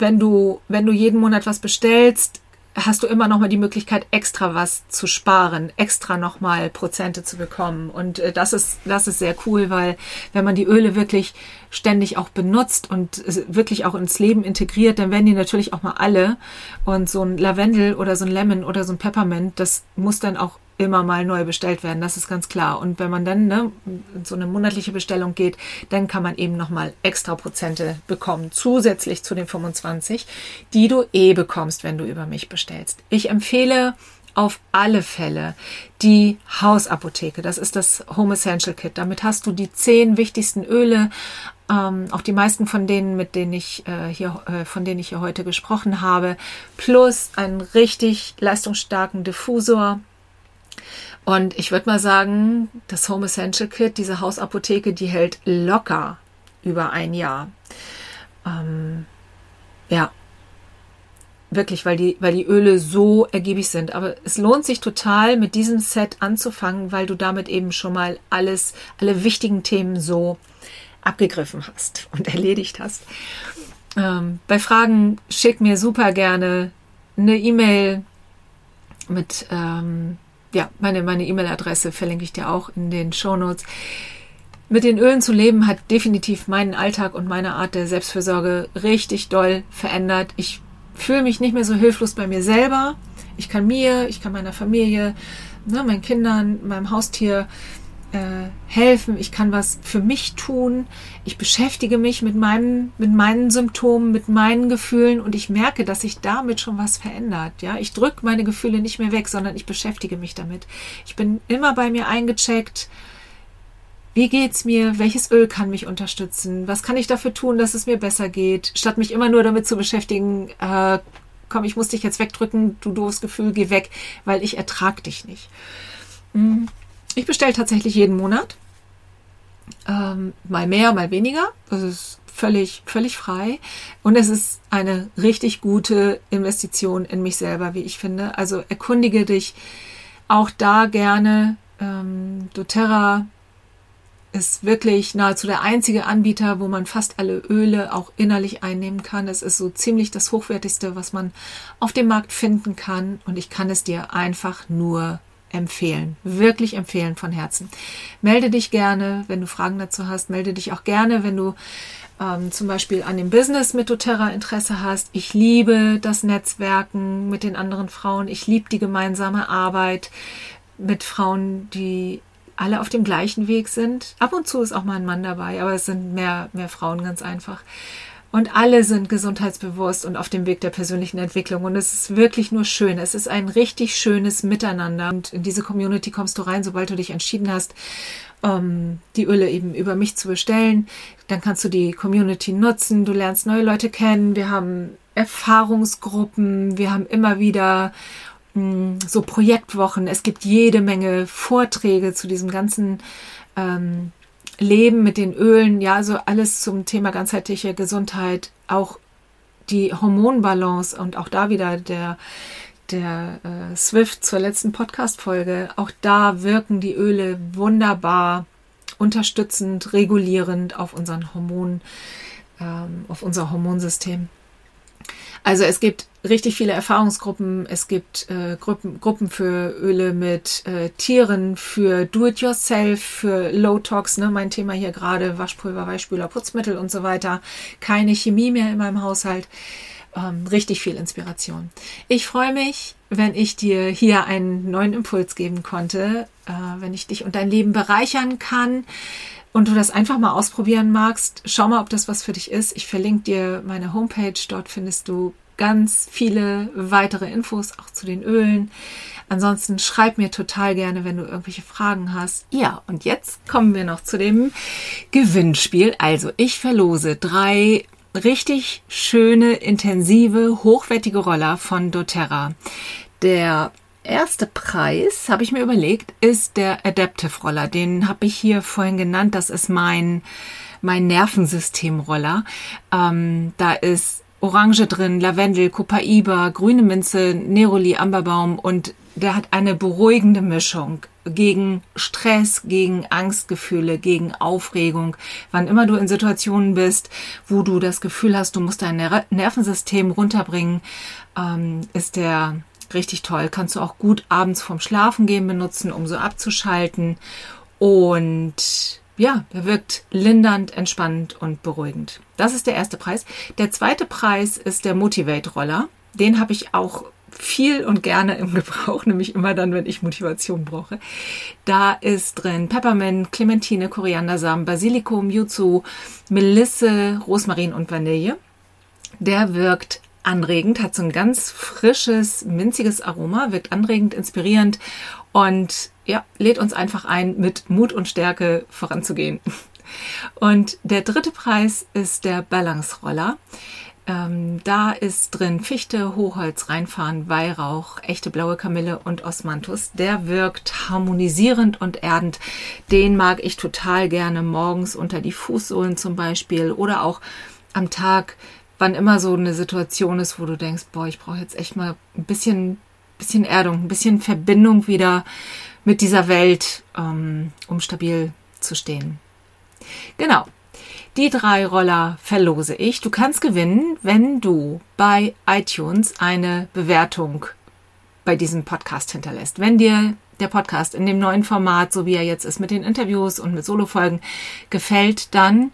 wenn 0.03 0.19
du, 0.19 0.61
wenn 0.69 0.85
du 0.85 0.93
jeden 0.93 1.21
Monat 1.21 1.47
was 1.47 1.61
bestellst, 1.61 2.43
hast 2.75 3.03
du 3.03 3.07
immer 3.07 3.29
noch 3.29 3.39
mal 3.39 3.49
die 3.49 3.59
Möglichkeit, 3.59 4.07
extra 4.11 4.55
was 4.55 4.89
zu 4.89 5.07
sparen, 5.07 5.73
extra 5.77 6.17
noch 6.17 6.41
mal 6.41 6.71
Prozente 6.71 7.23
zu 7.23 7.37
bekommen. 7.37 7.91
Und 7.91 8.19
äh, 8.19 8.33
das 8.33 8.53
ist, 8.53 8.79
das 8.85 9.07
ist 9.07 9.19
sehr 9.19 9.35
cool, 9.47 9.71
weil 9.71 9.97
wenn 10.33 10.45
man 10.45 10.55
die 10.55 10.65
Öle 10.65 10.95
wirklich 10.95 11.35
ständig 11.71 12.17
auch 12.17 12.31
benutzt 12.31 12.91
und 12.91 13.23
wirklich 13.49 13.85
auch 13.85 13.95
ins 13.95 14.19
Leben 14.19 14.43
integriert, 14.43 14.99
dann 14.99 15.11
werden 15.11 15.27
die 15.27 15.35
natürlich 15.35 15.73
auch 15.73 15.83
mal 15.83 15.95
alle. 15.99 16.37
Und 16.85 17.09
so 17.09 17.23
ein 17.23 17.39
Lavendel 17.39 17.95
oder 17.95 18.17
so 18.17 18.25
ein 18.25 18.31
Lemon 18.31 18.65
oder 18.65 18.85
so 18.85 18.93
ein 18.93 18.99
Peppermint, 18.99 19.61
das 19.61 19.85
muss 19.97 20.19
dann 20.19 20.37
auch 20.37 20.59
immer 20.85 21.03
mal 21.03 21.25
neu 21.25 21.45
bestellt 21.45 21.83
werden, 21.83 22.01
das 22.01 22.17
ist 22.17 22.29
ganz 22.29 22.49
klar. 22.49 22.79
Und 22.79 22.99
wenn 22.99 23.11
man 23.11 23.25
dann 23.25 23.47
ne, 23.47 23.73
in 23.87 24.25
so 24.25 24.35
eine 24.35 24.47
monatliche 24.47 24.93
Bestellung 24.93 25.35
geht, 25.35 25.57
dann 25.91 26.09
kann 26.09 26.23
man 26.23 26.37
eben 26.37 26.57
nochmal 26.57 26.93
extra 27.03 27.35
Prozente 27.35 27.97
bekommen, 28.07 28.51
zusätzlich 28.53 29.23
zu 29.23 29.35
den 29.35 29.47
25, 29.47 30.27
die 30.75 30.89
du 30.89 31.05
eh 31.13 31.35
bekommst, 31.35 31.85
wenn 31.85 31.99
du 31.99 32.05
über 32.05 32.27
mich 32.27 32.49
bestellst. 32.49 33.01
Ich 33.09 33.31
empfehle 33.31 33.95
auf 34.35 34.61
alle 34.73 35.03
Fälle 35.03 35.55
die 36.01 36.39
Hausapotheke. 36.61 37.43
Das 37.43 37.59
ist 37.59 37.77
das 37.77 38.05
Home 38.17 38.35
Essential 38.35 38.75
Kit. 38.75 38.97
Damit 38.97 39.23
hast 39.23 39.47
du 39.47 39.53
die 39.53 39.71
zehn 39.73 40.17
wichtigsten 40.17 40.65
Öle, 40.65 41.11
ähm, 41.71 42.07
auch 42.11 42.23
die 42.23 42.33
meisten 42.33 42.67
von 42.67 42.87
denen, 42.87 43.17
mit 43.17 43.35
denen 43.35 43.53
ich 43.53 43.87
äh, 43.87 44.09
hier, 44.09 44.43
äh, 44.47 44.65
von 44.65 44.85
denen 44.85 45.01
ich 45.01 45.11
hier 45.11 45.21
heute 45.21 45.45
gesprochen 45.45 46.01
habe, 46.01 46.37
plus 46.77 47.31
einen 47.37 47.61
richtig 47.61 48.35
leistungsstarken 48.41 49.25
Diffusor, 49.25 50.01
und 51.25 51.59
ich 51.59 51.71
würde 51.71 51.89
mal 51.89 51.99
sagen, 51.99 52.69
das 52.89 53.09
Home 53.09 53.27
Essential 53.27 53.69
Kit, 53.69 53.99
diese 53.99 54.21
Hausapotheke, 54.21 54.93
die 54.93 55.07
hält 55.07 55.39
locker 55.45 56.19
über 56.65 56.91
ein 56.91 57.15
Jahr. 57.15 57.51
Ähm, 58.45 59.07
ja, 59.89 60.11
wirklich, 61.51 61.87
weil 61.87 61.97
die, 61.97 62.17
weil 62.19 62.35
die 62.35 62.45
Öle 62.45 62.79
so 62.79 63.27
ergiebig 63.27 63.69
sind. 63.69 63.95
Aber 63.95 64.17
es 64.25 64.37
lohnt 64.39 64.65
sich 64.65 64.81
total, 64.81 65.37
mit 65.37 65.55
diesem 65.55 65.79
Set 65.79 66.17
anzufangen, 66.21 66.91
weil 66.91 67.07
du 67.07 67.15
damit 67.15 67.49
eben 67.49 67.73
schon 67.73 67.93
mal 67.93 68.19
alles, 68.31 68.75
alle 69.01 69.23
wichtigen 69.23 69.63
Themen 69.63 70.01
so 70.01 70.39
abgegriffen 71.03 71.65
hast 71.67 72.09
und 72.13 72.29
erledigt 72.29 72.81
hast. 72.81 73.03
Ähm, 73.97 74.41
bei 74.49 74.59
Fragen 74.59 75.19
schick 75.29 75.61
mir 75.61 75.77
super 75.77 76.13
gerne 76.13 76.73
eine 77.17 77.37
E-Mail 77.37 78.03
mit 79.09 79.47
ähm, 79.51 80.17
ja, 80.53 80.71
meine 80.81 81.03
meine 81.03 81.27
E-Mail-Adresse 81.27 81.93
verlinke 81.93 82.25
ich 82.25 82.33
dir 82.33 82.51
auch 82.51 82.71
in 82.77 82.91
den 82.91 83.13
Show 83.13 83.37
Notes. 83.37 83.65
Mit 84.69 84.85
den 84.85 84.99
Ölen 84.99 85.21
zu 85.21 85.33
leben 85.33 85.67
hat 85.67 85.91
definitiv 85.91 86.49
meinen 86.49 86.75
Alltag 86.75 87.15
und 87.15 87.29
meine 87.29 87.55
Art 87.55 87.75
der 87.75 87.87
Selbstfürsorge 87.87 88.69
richtig 88.83 89.29
doll 89.29 89.65
verändert. 89.71 90.33
Ich 90.37 90.61
fühle 90.95 91.23
mich 91.23 91.41
nicht 91.41 91.53
mehr 91.53 91.65
so 91.65 91.75
hilflos 91.75 92.15
bei 92.15 92.27
mir 92.27 92.43
selber. 92.43 92.97
Ich 93.37 93.49
kann 93.49 93.67
mir, 93.67 94.09
ich 94.09 94.23
kann 94.23 94.33
meiner 94.33 94.53
Familie, 94.53 95.15
ne, 95.67 95.85
meinen 95.85 96.01
Kindern, 96.01 96.61
meinem 96.67 96.91
Haustier 96.91 97.49
äh, 98.13 98.51
helfen, 98.67 99.19
ich 99.19 99.33
kann 99.33 99.53
was 99.53 99.79
für 99.83 100.01
mich 100.01 100.35
tun, 100.35 100.87
ich 101.25 101.39
beschäftige 101.39 101.99
mich 101.99 102.21
mit, 102.23 102.35
meinem, 102.35 102.93
mit 102.99 103.13
meinen 103.13 103.51
Symptomen, 103.51 104.13
mit 104.13 104.29
meinen 104.29 104.69
Gefühlen 104.69 105.21
und 105.21 105.35
ich 105.35 105.49
merke, 105.49 105.85
dass 105.85 106.03
sich 106.03 106.21
damit 106.21 106.61
schon 106.61 106.79
was 106.79 106.99
verändert. 106.99 107.53
Ja, 107.61 107.79
ich 107.79 107.93
drücke 107.93 108.25
meine 108.25 108.45
Gefühle 108.45 108.81
nicht 108.81 108.99
mehr 108.99 109.13
weg, 109.13 109.29
sondern 109.29 109.57
ich 109.57 109.67
beschäftige 109.67 110.17
mich 110.17 110.35
damit. 110.35 110.67
Ich 111.07 111.17
bin 111.17 111.41
immer 111.49 111.75
bei 111.75 111.91
mir 111.91 112.07
eingecheckt. 112.07 112.89
wie 114.15 114.29
geht's 114.29 114.67
mir? 114.67 114.99
Welches 114.99 115.31
Öl 115.31 115.49
kann 115.49 115.71
mich 115.71 115.87
unterstützen? 115.87 116.69
Was 116.69 116.83
kann 116.83 116.99
ich 116.99 117.07
dafür 117.07 117.33
tun, 117.33 117.57
dass 117.57 117.73
es 117.73 117.87
mir 117.87 117.97
besser 117.97 118.29
geht? 118.29 118.73
Statt 118.75 118.99
mich 118.99 119.13
immer 119.13 119.31
nur 119.31 119.43
damit 119.43 119.67
zu 119.67 119.77
beschäftigen, 119.77 120.51
äh, 120.61 120.99
komm, 121.49 121.65
ich 121.65 121.77
muss 121.77 121.89
dich 121.89 122.03
jetzt 122.03 122.19
wegdrücken, 122.19 122.77
du 122.83 122.93
doofes 122.93 123.23
Gefühl, 123.23 123.53
geh 123.53 123.71
weg, 123.71 123.91
weil 124.27 124.43
ich 124.43 124.59
ertrag 124.59 125.03
dich 125.03 125.25
nicht. 125.25 125.49
Hm. 126.35 126.69
Ich 127.15 127.27
bestelle 127.27 127.53
tatsächlich 127.53 127.95
jeden 127.95 128.17
Monat. 128.17 128.57
Ähm, 129.89 130.33
mal 130.49 130.67
mehr, 130.67 130.93
mal 130.93 131.11
weniger. 131.11 131.49
Das 131.71 131.83
ist 131.83 132.21
völlig, 132.27 132.83
völlig 132.87 133.17
frei. 133.17 133.59
Und 134.03 134.17
es 134.17 134.29
ist 134.29 134.61
eine 134.71 135.11
richtig 135.17 135.61
gute 135.61 136.21
Investition 136.31 137.05
in 137.05 137.23
mich 137.23 137.37
selber, 137.37 137.75
wie 137.75 137.83
ich 137.83 137.99
finde. 137.99 138.39
Also 138.39 138.65
erkundige 138.69 139.25
dich 139.25 139.55
auch 140.29 140.51
da 140.51 140.87
gerne. 140.87 141.57
Ähm, 141.81 142.49
doTERRA 142.55 143.27
ist 144.33 144.65
wirklich 144.65 145.15
nahezu 145.15 145.47
der 145.47 145.61
einzige 145.61 146.07
Anbieter, 146.07 146.59
wo 146.59 146.67
man 146.67 146.87
fast 146.87 147.19
alle 147.19 147.37
Öle 147.51 147.93
auch 147.93 148.13
innerlich 148.17 148.63
einnehmen 148.63 149.03
kann. 149.03 149.29
Es 149.29 149.43
ist 149.43 149.59
so 149.59 149.69
ziemlich 149.69 150.11
das 150.11 150.33
hochwertigste, 150.33 150.97
was 150.97 151.13
man 151.13 151.33
auf 151.81 151.93
dem 151.93 152.07
Markt 152.07 152.33
finden 152.33 152.75
kann. 152.75 153.21
Und 153.27 153.37
ich 153.37 153.51
kann 153.51 153.69
es 153.69 153.85
dir 153.85 154.15
einfach 154.15 154.69
nur 154.71 155.21
empfehlen. 155.53 156.17
Wirklich 156.25 156.75
empfehlen 156.75 157.17
von 157.17 157.33
Herzen. 157.33 157.69
Melde 158.21 158.51
dich 158.51 158.71
gerne, 158.71 159.25
wenn 159.29 159.41
du 159.41 159.47
Fragen 159.47 159.79
dazu 159.79 160.09
hast. 160.09 160.31
Melde 160.31 160.53
dich 160.53 160.73
auch 160.73 160.85
gerne, 160.85 161.23
wenn 161.23 161.37
du 161.37 161.55
ähm, 162.21 162.53
zum 162.53 162.67
Beispiel 162.67 163.03
an 163.03 163.17
dem 163.17 163.31
Business 163.31 163.75
mit 163.75 163.91
doTERRA 163.91 164.31
Interesse 164.31 164.81
hast. 164.81 165.09
Ich 165.13 165.35
liebe 165.35 165.99
das 166.01 166.23
Netzwerken 166.23 167.31
mit 167.31 167.43
den 167.43 167.57
anderen 167.57 167.89
Frauen. 167.89 168.29
Ich 168.29 168.47
liebe 168.47 168.69
die 168.69 168.79
gemeinsame 168.79 169.49
Arbeit 169.49 170.11
mit 170.79 171.03
Frauen, 171.05 171.69
die 171.71 172.21
alle 172.57 172.81
auf 172.81 172.89
dem 172.89 173.05
gleichen 173.05 173.49
Weg 173.49 173.69
sind. 173.69 174.15
Ab 174.19 174.33
und 174.33 174.47
zu 174.47 174.63
ist 174.63 174.73
auch 174.73 174.85
mal 174.85 174.97
ein 174.97 175.07
Mann 175.07 175.23
dabei, 175.23 175.61
aber 175.61 175.73
es 175.73 175.87
sind 175.87 176.15
mehr, 176.15 176.49
mehr 176.53 176.69
Frauen 176.69 177.03
ganz 177.03 177.23
einfach. 177.23 177.63
Und 178.33 178.57
alle 178.57 178.83
sind 178.83 179.11
gesundheitsbewusst 179.11 180.07
und 180.07 180.17
auf 180.17 180.31
dem 180.31 180.47
Weg 180.47 180.63
der 180.63 180.71
persönlichen 180.71 181.19
Entwicklung. 181.19 181.65
Und 181.65 181.77
es 181.77 181.93
ist 181.93 182.17
wirklich 182.17 182.51
nur 182.51 182.65
schön. 182.65 182.99
Es 182.99 183.15
ist 183.15 183.29
ein 183.29 183.51
richtig 183.51 183.95
schönes 183.95 184.43
Miteinander. 184.43 185.11
Und 185.11 185.35
in 185.35 185.43
diese 185.43 185.63
Community 185.63 186.11
kommst 186.11 186.39
du 186.39 186.43
rein, 186.43 186.65
sobald 186.65 186.89
du 186.89 186.97
dich 186.97 187.11
entschieden 187.11 187.53
hast, 187.53 187.75
ähm, 188.43 189.01
die 189.17 189.25
Öle 189.25 189.51
eben 189.51 189.75
über 189.75 189.97
mich 189.97 190.17
zu 190.17 190.29
bestellen. 190.29 190.89
Dann 191.29 191.43
kannst 191.43 191.63
du 191.63 191.69
die 191.69 191.93
Community 191.93 192.55
nutzen. 192.55 193.05
Du 193.05 193.13
lernst 193.13 193.45
neue 193.45 193.63
Leute 193.63 193.91
kennen. 193.91 194.35
Wir 194.35 194.49
haben 194.49 194.97
Erfahrungsgruppen. 195.15 196.79
Wir 196.79 196.91
haben 196.91 197.05
immer 197.05 197.39
wieder 197.39 197.93
hm, 198.55 198.99
so 199.07 199.21
Projektwochen. 199.21 200.07
Es 200.07 200.23
gibt 200.23 200.47
jede 200.47 200.81
Menge 200.81 201.27
Vorträge 201.27 202.15
zu 202.15 202.29
diesem 202.29 202.51
ganzen 202.51 203.01
ähm, 203.57 204.13
Leben 204.59 205.03
mit 205.03 205.17
den 205.17 205.35
Ölen. 205.35 205.81
Ja, 205.81 205.95
also 205.95 206.19
alles 206.27 206.61
zum 206.61 206.85
Thema 206.85 207.11
ganzheitliche 207.11 207.75
Gesundheit. 207.75 208.51
Auch 208.69 208.99
die 209.71 209.93
Hormonbalance 209.93 210.97
und 210.97 211.17
auch 211.17 211.29
da 211.29 211.49
wieder 211.49 211.77
der 211.77 212.19
der 212.91 213.41
äh, 213.43 213.77
Swift 213.77 214.25
zur 214.25 214.39
letzten 214.39 214.73
Podcast-Folge. 214.73 215.71
Auch 215.77 215.91
da 216.03 216.43
wirken 216.43 216.81
die 216.81 216.95
Öle 216.95 217.39
wunderbar 217.55 218.47
unterstützend, 218.99 219.93
regulierend 219.93 220.79
auf 220.79 220.93
unseren 220.93 221.35
Hormon, 221.35 221.81
ähm, 222.61 223.05
auf 223.09 223.23
unser 223.23 223.51
Hormonsystem. 223.51 224.29
Also 225.45 225.65
es 225.65 225.81
gibt 225.81 226.07
richtig 226.29 226.57
viele 226.57 226.73
Erfahrungsgruppen. 226.73 227.67
Es 227.67 227.89
gibt 227.89 228.31
äh, 228.31 228.57
Gruppen, 228.59 229.01
Gruppen 229.01 229.29
für 229.29 229.75
Öle 229.81 230.13
mit 230.13 230.63
äh, 230.67 230.91
Tieren, 230.91 231.57
für 231.57 232.05
Do-it-yourself, 232.05 233.03
für 233.03 233.51
Low-Tox, 233.51 234.19
ne, 234.19 234.31
mein 234.31 234.51
Thema 234.51 234.73
hier 234.73 234.93
gerade, 234.93 235.39
Waschpulver, 235.39 235.87
Weichspüler, 235.87 236.29
Putzmittel 236.29 236.79
und 236.79 236.91
so 236.91 237.03
weiter. 237.03 237.41
Keine 237.81 238.15
Chemie 238.15 238.51
mehr 238.51 238.71
in 238.71 238.79
meinem 238.79 239.03
Haushalt. 239.03 239.49
Ähm, 240.15 240.47
richtig 240.51 240.83
viel 240.83 240.97
Inspiration. 240.97 241.71
Ich 242.07 242.27
freue 242.27 242.53
mich, 242.53 242.95
wenn 243.09 243.35
ich 243.35 243.57
dir 243.57 243.87
hier 243.89 244.25
einen 244.25 244.71
neuen 244.71 244.93
Impuls 244.93 245.35
geben 245.35 245.63
konnte, 245.63 246.29
äh, 246.47 246.53
wenn 246.81 246.93
ich 246.93 247.07
dich 247.07 247.25
und 247.25 247.35
dein 247.35 247.51
Leben 247.51 247.73
bereichern 247.73 248.39
kann 248.39 248.85
und 249.53 249.69
du 249.69 249.75
das 249.75 249.91
einfach 249.91 250.19
mal 250.19 250.33
ausprobieren 250.33 250.93
magst, 250.93 251.43
schau 251.45 251.69
mal, 251.69 251.81
ob 251.81 251.91
das 251.91 252.09
was 252.09 252.23
für 252.23 252.33
dich 252.33 252.51
ist. 252.51 252.77
Ich 252.77 252.87
verlinke 252.87 253.25
dir 253.25 253.63
meine 253.67 253.93
Homepage. 253.93 254.35
Dort 254.49 254.69
findest 254.69 255.09
du 255.09 255.35
ganz 255.57 256.09
viele 256.11 256.71
weitere 256.75 257.31
Infos 257.31 257.79
auch 257.79 257.91
zu 257.91 258.07
den 258.07 258.23
Ölen. 258.23 258.71
Ansonsten 259.29 259.79
schreib 259.79 260.19
mir 260.19 260.31
total 260.31 260.75
gerne, 260.75 261.05
wenn 261.05 261.19
du 261.19 261.25
irgendwelche 261.25 261.63
Fragen 261.63 262.15
hast. 262.15 262.47
Ja, 262.51 262.83
und 262.87 263.05
jetzt 263.05 263.47
kommen 263.47 263.75
wir 263.75 263.85
noch 263.85 264.03
zu 264.03 264.19
dem 264.19 264.53
Gewinnspiel. 265.11 265.95
Also 265.99 266.33
ich 266.37 266.59
verlose 266.59 267.17
drei 267.17 267.85
richtig 268.15 268.83
schöne, 268.89 269.53
intensive, 269.55 270.65
hochwertige 270.65 271.19
Roller 271.19 271.57
von 271.57 271.91
doTERRA. 271.91 272.53
Der 273.23 273.73
erste 274.05 274.47
Preis, 274.47 275.29
habe 275.29 275.43
ich 275.43 275.53
mir 275.53 275.63
überlegt, 275.63 276.15
ist 276.21 276.57
der 276.57 276.85
Adaptive 276.85 277.41
Roller. 277.43 277.69
Den 277.69 278.09
habe 278.09 278.27
ich 278.27 278.37
hier 278.37 278.63
vorhin 278.63 278.97
genannt. 278.97 279.35
Das 279.35 279.51
ist 279.51 279.69
mein, 279.69 280.23
mein 280.81 281.07
Nervensystemroller. 281.07 282.45
Ähm, 282.93 283.53
da 283.57 283.73
ist 283.73 284.23
Orange 284.41 284.87
drin, 284.89 285.21
Lavendel, 285.21 285.71
Copaiba, 285.71 286.49
grüne 286.49 286.83
Minze, 286.83 287.35
Neroli, 287.35 287.97
Amberbaum 287.97 288.59
und 288.59 288.95
der 289.15 289.37
hat 289.37 289.49
eine 289.51 289.75
beruhigende 289.75 290.41
Mischung 290.41 291.03
gegen 291.25 291.83
Stress, 291.95 292.63
gegen 292.65 293.07
Angstgefühle, 293.11 293.99
gegen 293.99 294.35
Aufregung. 294.35 295.17
Wann 295.51 295.69
immer 295.69 295.87
du 295.87 295.97
in 295.97 296.09
Situationen 296.09 296.75
bist, 296.75 297.11
wo 297.47 297.63
du 297.63 297.79
das 297.79 298.01
Gefühl 298.01 298.37
hast, 298.37 298.57
du 298.57 298.61
musst 298.61 298.83
dein 298.83 298.97
Nervensystem 299.31 300.11
runterbringen, 300.11 300.81
ähm, 301.37 301.83
ist 301.93 302.17
der 302.17 302.57
richtig 302.95 303.23
toll. 303.23 303.49
Kannst 303.51 303.77
du 303.77 303.81
auch 303.81 303.99
gut 303.99 304.25
abends 304.29 304.63
vorm 304.63 304.81
Schlafengehen 304.81 305.47
benutzen, 305.47 305.93
um 305.93 306.07
so 306.07 306.17
abzuschalten. 306.17 307.17
Und 307.79 309.01
ja, 309.17 309.45
er 309.53 309.65
wirkt 309.65 310.05
lindernd, 310.11 310.77
entspannend 310.77 311.41
und 311.41 311.63
beruhigend. 311.63 312.21
Das 312.37 312.55
ist 312.55 312.67
der 312.67 312.75
erste 312.75 312.97
Preis. 312.97 313.25
Der 313.59 313.71
zweite 313.71 314.07
Preis 314.07 314.57
ist 314.57 314.85
der 314.85 314.95
Motivate 314.95 315.51
Roller. 315.51 315.89
Den 316.15 316.41
habe 316.41 316.53
ich 316.53 316.75
auch 316.75 317.05
viel 317.31 317.85
und 317.85 318.03
gerne 318.03 318.37
im 318.37 318.55
Gebrauch, 318.55 319.07
nämlich 319.07 319.35
immer 319.35 319.55
dann, 319.55 319.73
wenn 319.73 319.87
ich 319.87 320.03
Motivation 320.03 320.65
brauche. 320.65 320.99
Da 321.65 321.93
ist 321.93 322.35
drin 322.35 322.69
Peppermint, 322.69 323.33
Clementine, 323.33 323.89
Koriandersamen, 323.89 324.65
Basilikum, 324.65 325.31
Yuzu, 325.31 325.83
Melisse, 326.29 327.21
Rosmarin 327.27 327.73
und 327.73 327.91
Vanille. 327.91 328.37
Der 329.19 329.55
wirkt 329.55 330.01
anregend, 330.23 330.81
hat 330.83 330.95
so 330.95 331.03
ein 331.03 331.13
ganz 331.13 331.51
frisches, 331.51 332.45
minziges 332.45 333.01
Aroma, 333.01 333.53
wirkt 333.53 333.73
anregend, 333.73 334.15
inspirierend 334.15 334.79
und 335.33 335.91
ja, 336.05 336.25
lädt 336.39 336.59
uns 336.59 336.73
einfach 336.73 337.05
ein, 337.05 337.39
mit 337.39 337.71
Mut 337.71 337.93
und 337.93 338.09
Stärke 338.09 338.67
voranzugehen. 338.69 339.41
Und 340.37 340.79
der 340.85 341.03
dritte 341.03 341.33
Preis 341.33 341.85
ist 341.93 342.25
der 342.25 342.41
Balance 342.41 342.97
Roller. 343.03 343.37
Ähm, 344.07 344.61
da 344.65 344.91
ist 344.91 345.31
drin 345.31 345.61
Fichte, 345.61 346.17
Hochholz, 346.17 346.69
Reinfahren, 346.69 347.29
Weihrauch, 347.29 347.99
echte 348.03 348.31
blaue 348.31 348.57
Kamille 348.57 348.99
und 349.05 349.23
Osmanthus. 349.23 349.93
Der 349.93 350.27
wirkt 350.27 350.89
harmonisierend 350.89 351.81
und 351.81 352.03
erdend. 352.03 352.41
Den 352.91 353.17
mag 353.17 353.45
ich 353.45 353.57
total 353.57 354.09
gerne 354.09 354.43
morgens 354.43 354.97
unter 354.97 355.21
die 355.21 355.31
Fußsohlen 355.31 355.97
zum 355.97 356.17
Beispiel 356.17 356.73
oder 356.73 357.03
auch 357.03 357.21
am 357.75 357.91
Tag, 357.91 358.37
wann 358.83 358.97
immer 358.97 359.21
so 359.21 359.33
eine 359.35 359.55
Situation 359.55 360.19
ist, 360.19 360.41
wo 360.41 360.45
du 360.45 360.57
denkst, 360.57 360.87
boah, 360.91 361.07
ich 361.07 361.21
brauche 361.21 361.39
jetzt 361.39 361.57
echt 361.57 361.77
mal 361.77 361.95
ein 362.19 362.25
bisschen, 362.25 362.79
bisschen 363.17 363.45
Erdung, 363.45 363.85
ein 363.85 363.89
bisschen 363.89 364.21
Verbindung 364.21 364.89
wieder 364.89 365.25
mit 365.85 366.01
dieser 366.01 366.27
Welt, 366.27 366.83
ähm, 366.99 367.53
um 367.69 367.79
stabil 367.79 368.33
zu 368.59 368.75
stehen. 368.75 369.21
Genau. 370.19 370.47
Die 371.17 371.31
drei 371.31 371.65
Roller 371.65 372.19
verlose 372.25 372.75
ich. 372.75 373.01
Du 373.01 373.09
kannst 373.09 373.41
gewinnen, 373.41 373.99
wenn 374.03 374.41
du 374.41 374.81
bei 374.97 375.37
iTunes 375.47 376.19
eine 376.19 376.67
Bewertung 376.73 377.47
bei 378.25 378.35
diesem 378.35 378.65
Podcast 378.65 379.13
hinterlässt. 379.13 379.61
Wenn 379.61 379.79
dir 379.79 380.15
der 380.41 380.49
Podcast 380.49 380.95
in 380.95 381.07
dem 381.07 381.19
neuen 381.19 381.45
Format, 381.45 381.93
so 381.93 382.07
wie 382.07 382.15
er 382.15 382.25
jetzt 382.25 382.45
ist, 382.45 382.61
mit 382.61 382.71
den 382.71 382.83
Interviews 382.83 383.39
und 383.39 383.55
mit 383.55 383.65
Solofolgen 383.65 384.21
gefällt, 384.71 385.35
dann 385.35 385.73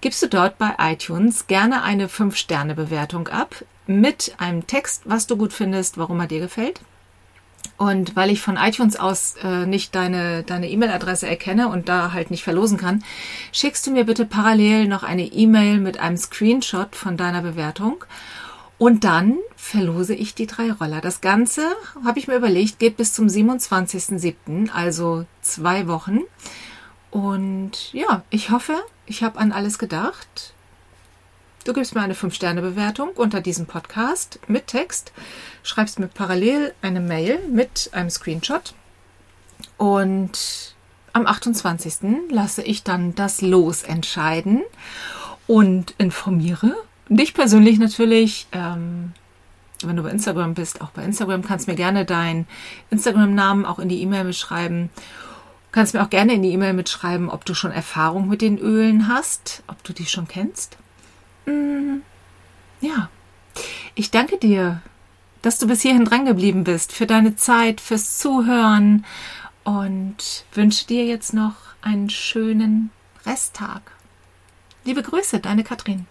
gibst 0.00 0.22
du 0.22 0.28
dort 0.28 0.58
bei 0.58 0.74
iTunes 0.78 1.46
gerne 1.46 1.82
eine 1.82 2.08
5-Sterne-Bewertung 2.08 3.28
ab 3.28 3.64
mit 3.86 4.34
einem 4.38 4.66
Text, 4.66 5.02
was 5.04 5.26
du 5.26 5.36
gut 5.36 5.52
findest, 5.52 5.98
warum 5.98 6.20
er 6.20 6.26
dir 6.26 6.40
gefällt. 6.40 6.80
Und 7.76 8.14
weil 8.16 8.30
ich 8.30 8.40
von 8.40 8.56
iTunes 8.56 8.96
aus 8.96 9.36
äh, 9.42 9.66
nicht 9.66 9.94
deine 9.94 10.42
deine 10.42 10.70
E-Mail-Adresse 10.70 11.26
erkenne 11.26 11.68
und 11.68 11.88
da 11.88 12.12
halt 12.12 12.30
nicht 12.30 12.44
verlosen 12.44 12.78
kann, 12.78 13.02
schickst 13.52 13.86
du 13.86 13.90
mir 13.90 14.04
bitte 14.04 14.26
parallel 14.26 14.86
noch 14.86 15.02
eine 15.02 15.24
E-Mail 15.24 15.78
mit 15.78 15.98
einem 15.98 16.16
Screenshot 16.16 16.94
von 16.94 17.16
deiner 17.16 17.42
Bewertung. 17.42 18.04
Und 18.80 19.04
dann 19.04 19.36
verlose 19.56 20.14
ich 20.14 20.34
die 20.34 20.46
drei 20.46 20.72
Roller. 20.72 21.02
Das 21.02 21.20
Ganze, 21.20 21.70
habe 22.02 22.18
ich 22.18 22.28
mir 22.28 22.36
überlegt, 22.36 22.78
geht 22.78 22.96
bis 22.96 23.12
zum 23.12 23.26
27.07., 23.26 24.70
also 24.70 25.26
zwei 25.42 25.86
Wochen. 25.86 26.20
Und 27.10 27.92
ja, 27.92 28.22
ich 28.30 28.48
hoffe, 28.48 28.74
ich 29.04 29.22
habe 29.22 29.38
an 29.38 29.52
alles 29.52 29.78
gedacht. 29.78 30.54
Du 31.64 31.74
gibst 31.74 31.94
mir 31.94 32.00
eine 32.00 32.14
5-Sterne-Bewertung 32.14 33.10
unter 33.16 33.42
diesem 33.42 33.66
Podcast 33.66 34.40
mit 34.46 34.68
Text, 34.68 35.12
schreibst 35.62 35.98
mir 35.98 36.08
parallel 36.08 36.72
eine 36.80 37.00
Mail 37.00 37.38
mit 37.50 37.90
einem 37.92 38.08
Screenshot 38.08 38.72
und 39.76 40.74
am 41.12 41.26
28. 41.26 42.30
lasse 42.30 42.62
ich 42.62 42.82
dann 42.82 43.14
das 43.14 43.42
Los 43.42 43.82
entscheiden 43.82 44.62
und 45.46 45.94
informiere 45.98 46.76
dich 47.16 47.34
persönlich 47.34 47.78
natürlich. 47.78 48.46
Ähm, 48.52 49.12
wenn 49.82 49.96
du 49.96 50.02
bei 50.02 50.10
Instagram 50.10 50.54
bist, 50.54 50.80
auch 50.80 50.90
bei 50.90 51.02
Instagram 51.04 51.42
kannst 51.42 51.66
mir 51.66 51.74
gerne 51.74 52.04
deinen 52.04 52.46
Instagram-Namen 52.90 53.64
auch 53.64 53.78
in 53.78 53.88
die 53.88 54.02
E-Mail 54.02 54.24
mitschreiben. 54.24 54.90
Kannst 55.72 55.94
mir 55.94 56.02
auch 56.02 56.10
gerne 56.10 56.34
in 56.34 56.42
die 56.42 56.52
E-Mail 56.52 56.72
mitschreiben, 56.72 57.30
ob 57.30 57.44
du 57.44 57.54
schon 57.54 57.70
Erfahrung 57.70 58.28
mit 58.28 58.42
den 58.42 58.58
Ölen 58.58 59.08
hast, 59.08 59.62
ob 59.68 59.82
du 59.84 59.92
die 59.92 60.06
schon 60.06 60.28
kennst. 60.28 60.76
Mm, 61.46 61.98
ja, 62.80 63.08
ich 63.94 64.10
danke 64.10 64.36
dir, 64.36 64.82
dass 65.42 65.58
du 65.58 65.66
bis 65.66 65.80
hierhin 65.80 66.04
dran 66.04 66.26
geblieben 66.26 66.64
bist, 66.64 66.92
für 66.92 67.06
deine 67.06 67.36
Zeit, 67.36 67.80
fürs 67.80 68.18
Zuhören 68.18 69.06
und 69.64 70.44
wünsche 70.52 70.86
dir 70.86 71.06
jetzt 71.06 71.32
noch 71.32 71.54
einen 71.80 72.10
schönen 72.10 72.90
Resttag. 73.24 73.92
Liebe 74.84 75.02
Grüße, 75.02 75.40
deine 75.40 75.64
Katrin. 75.64 76.06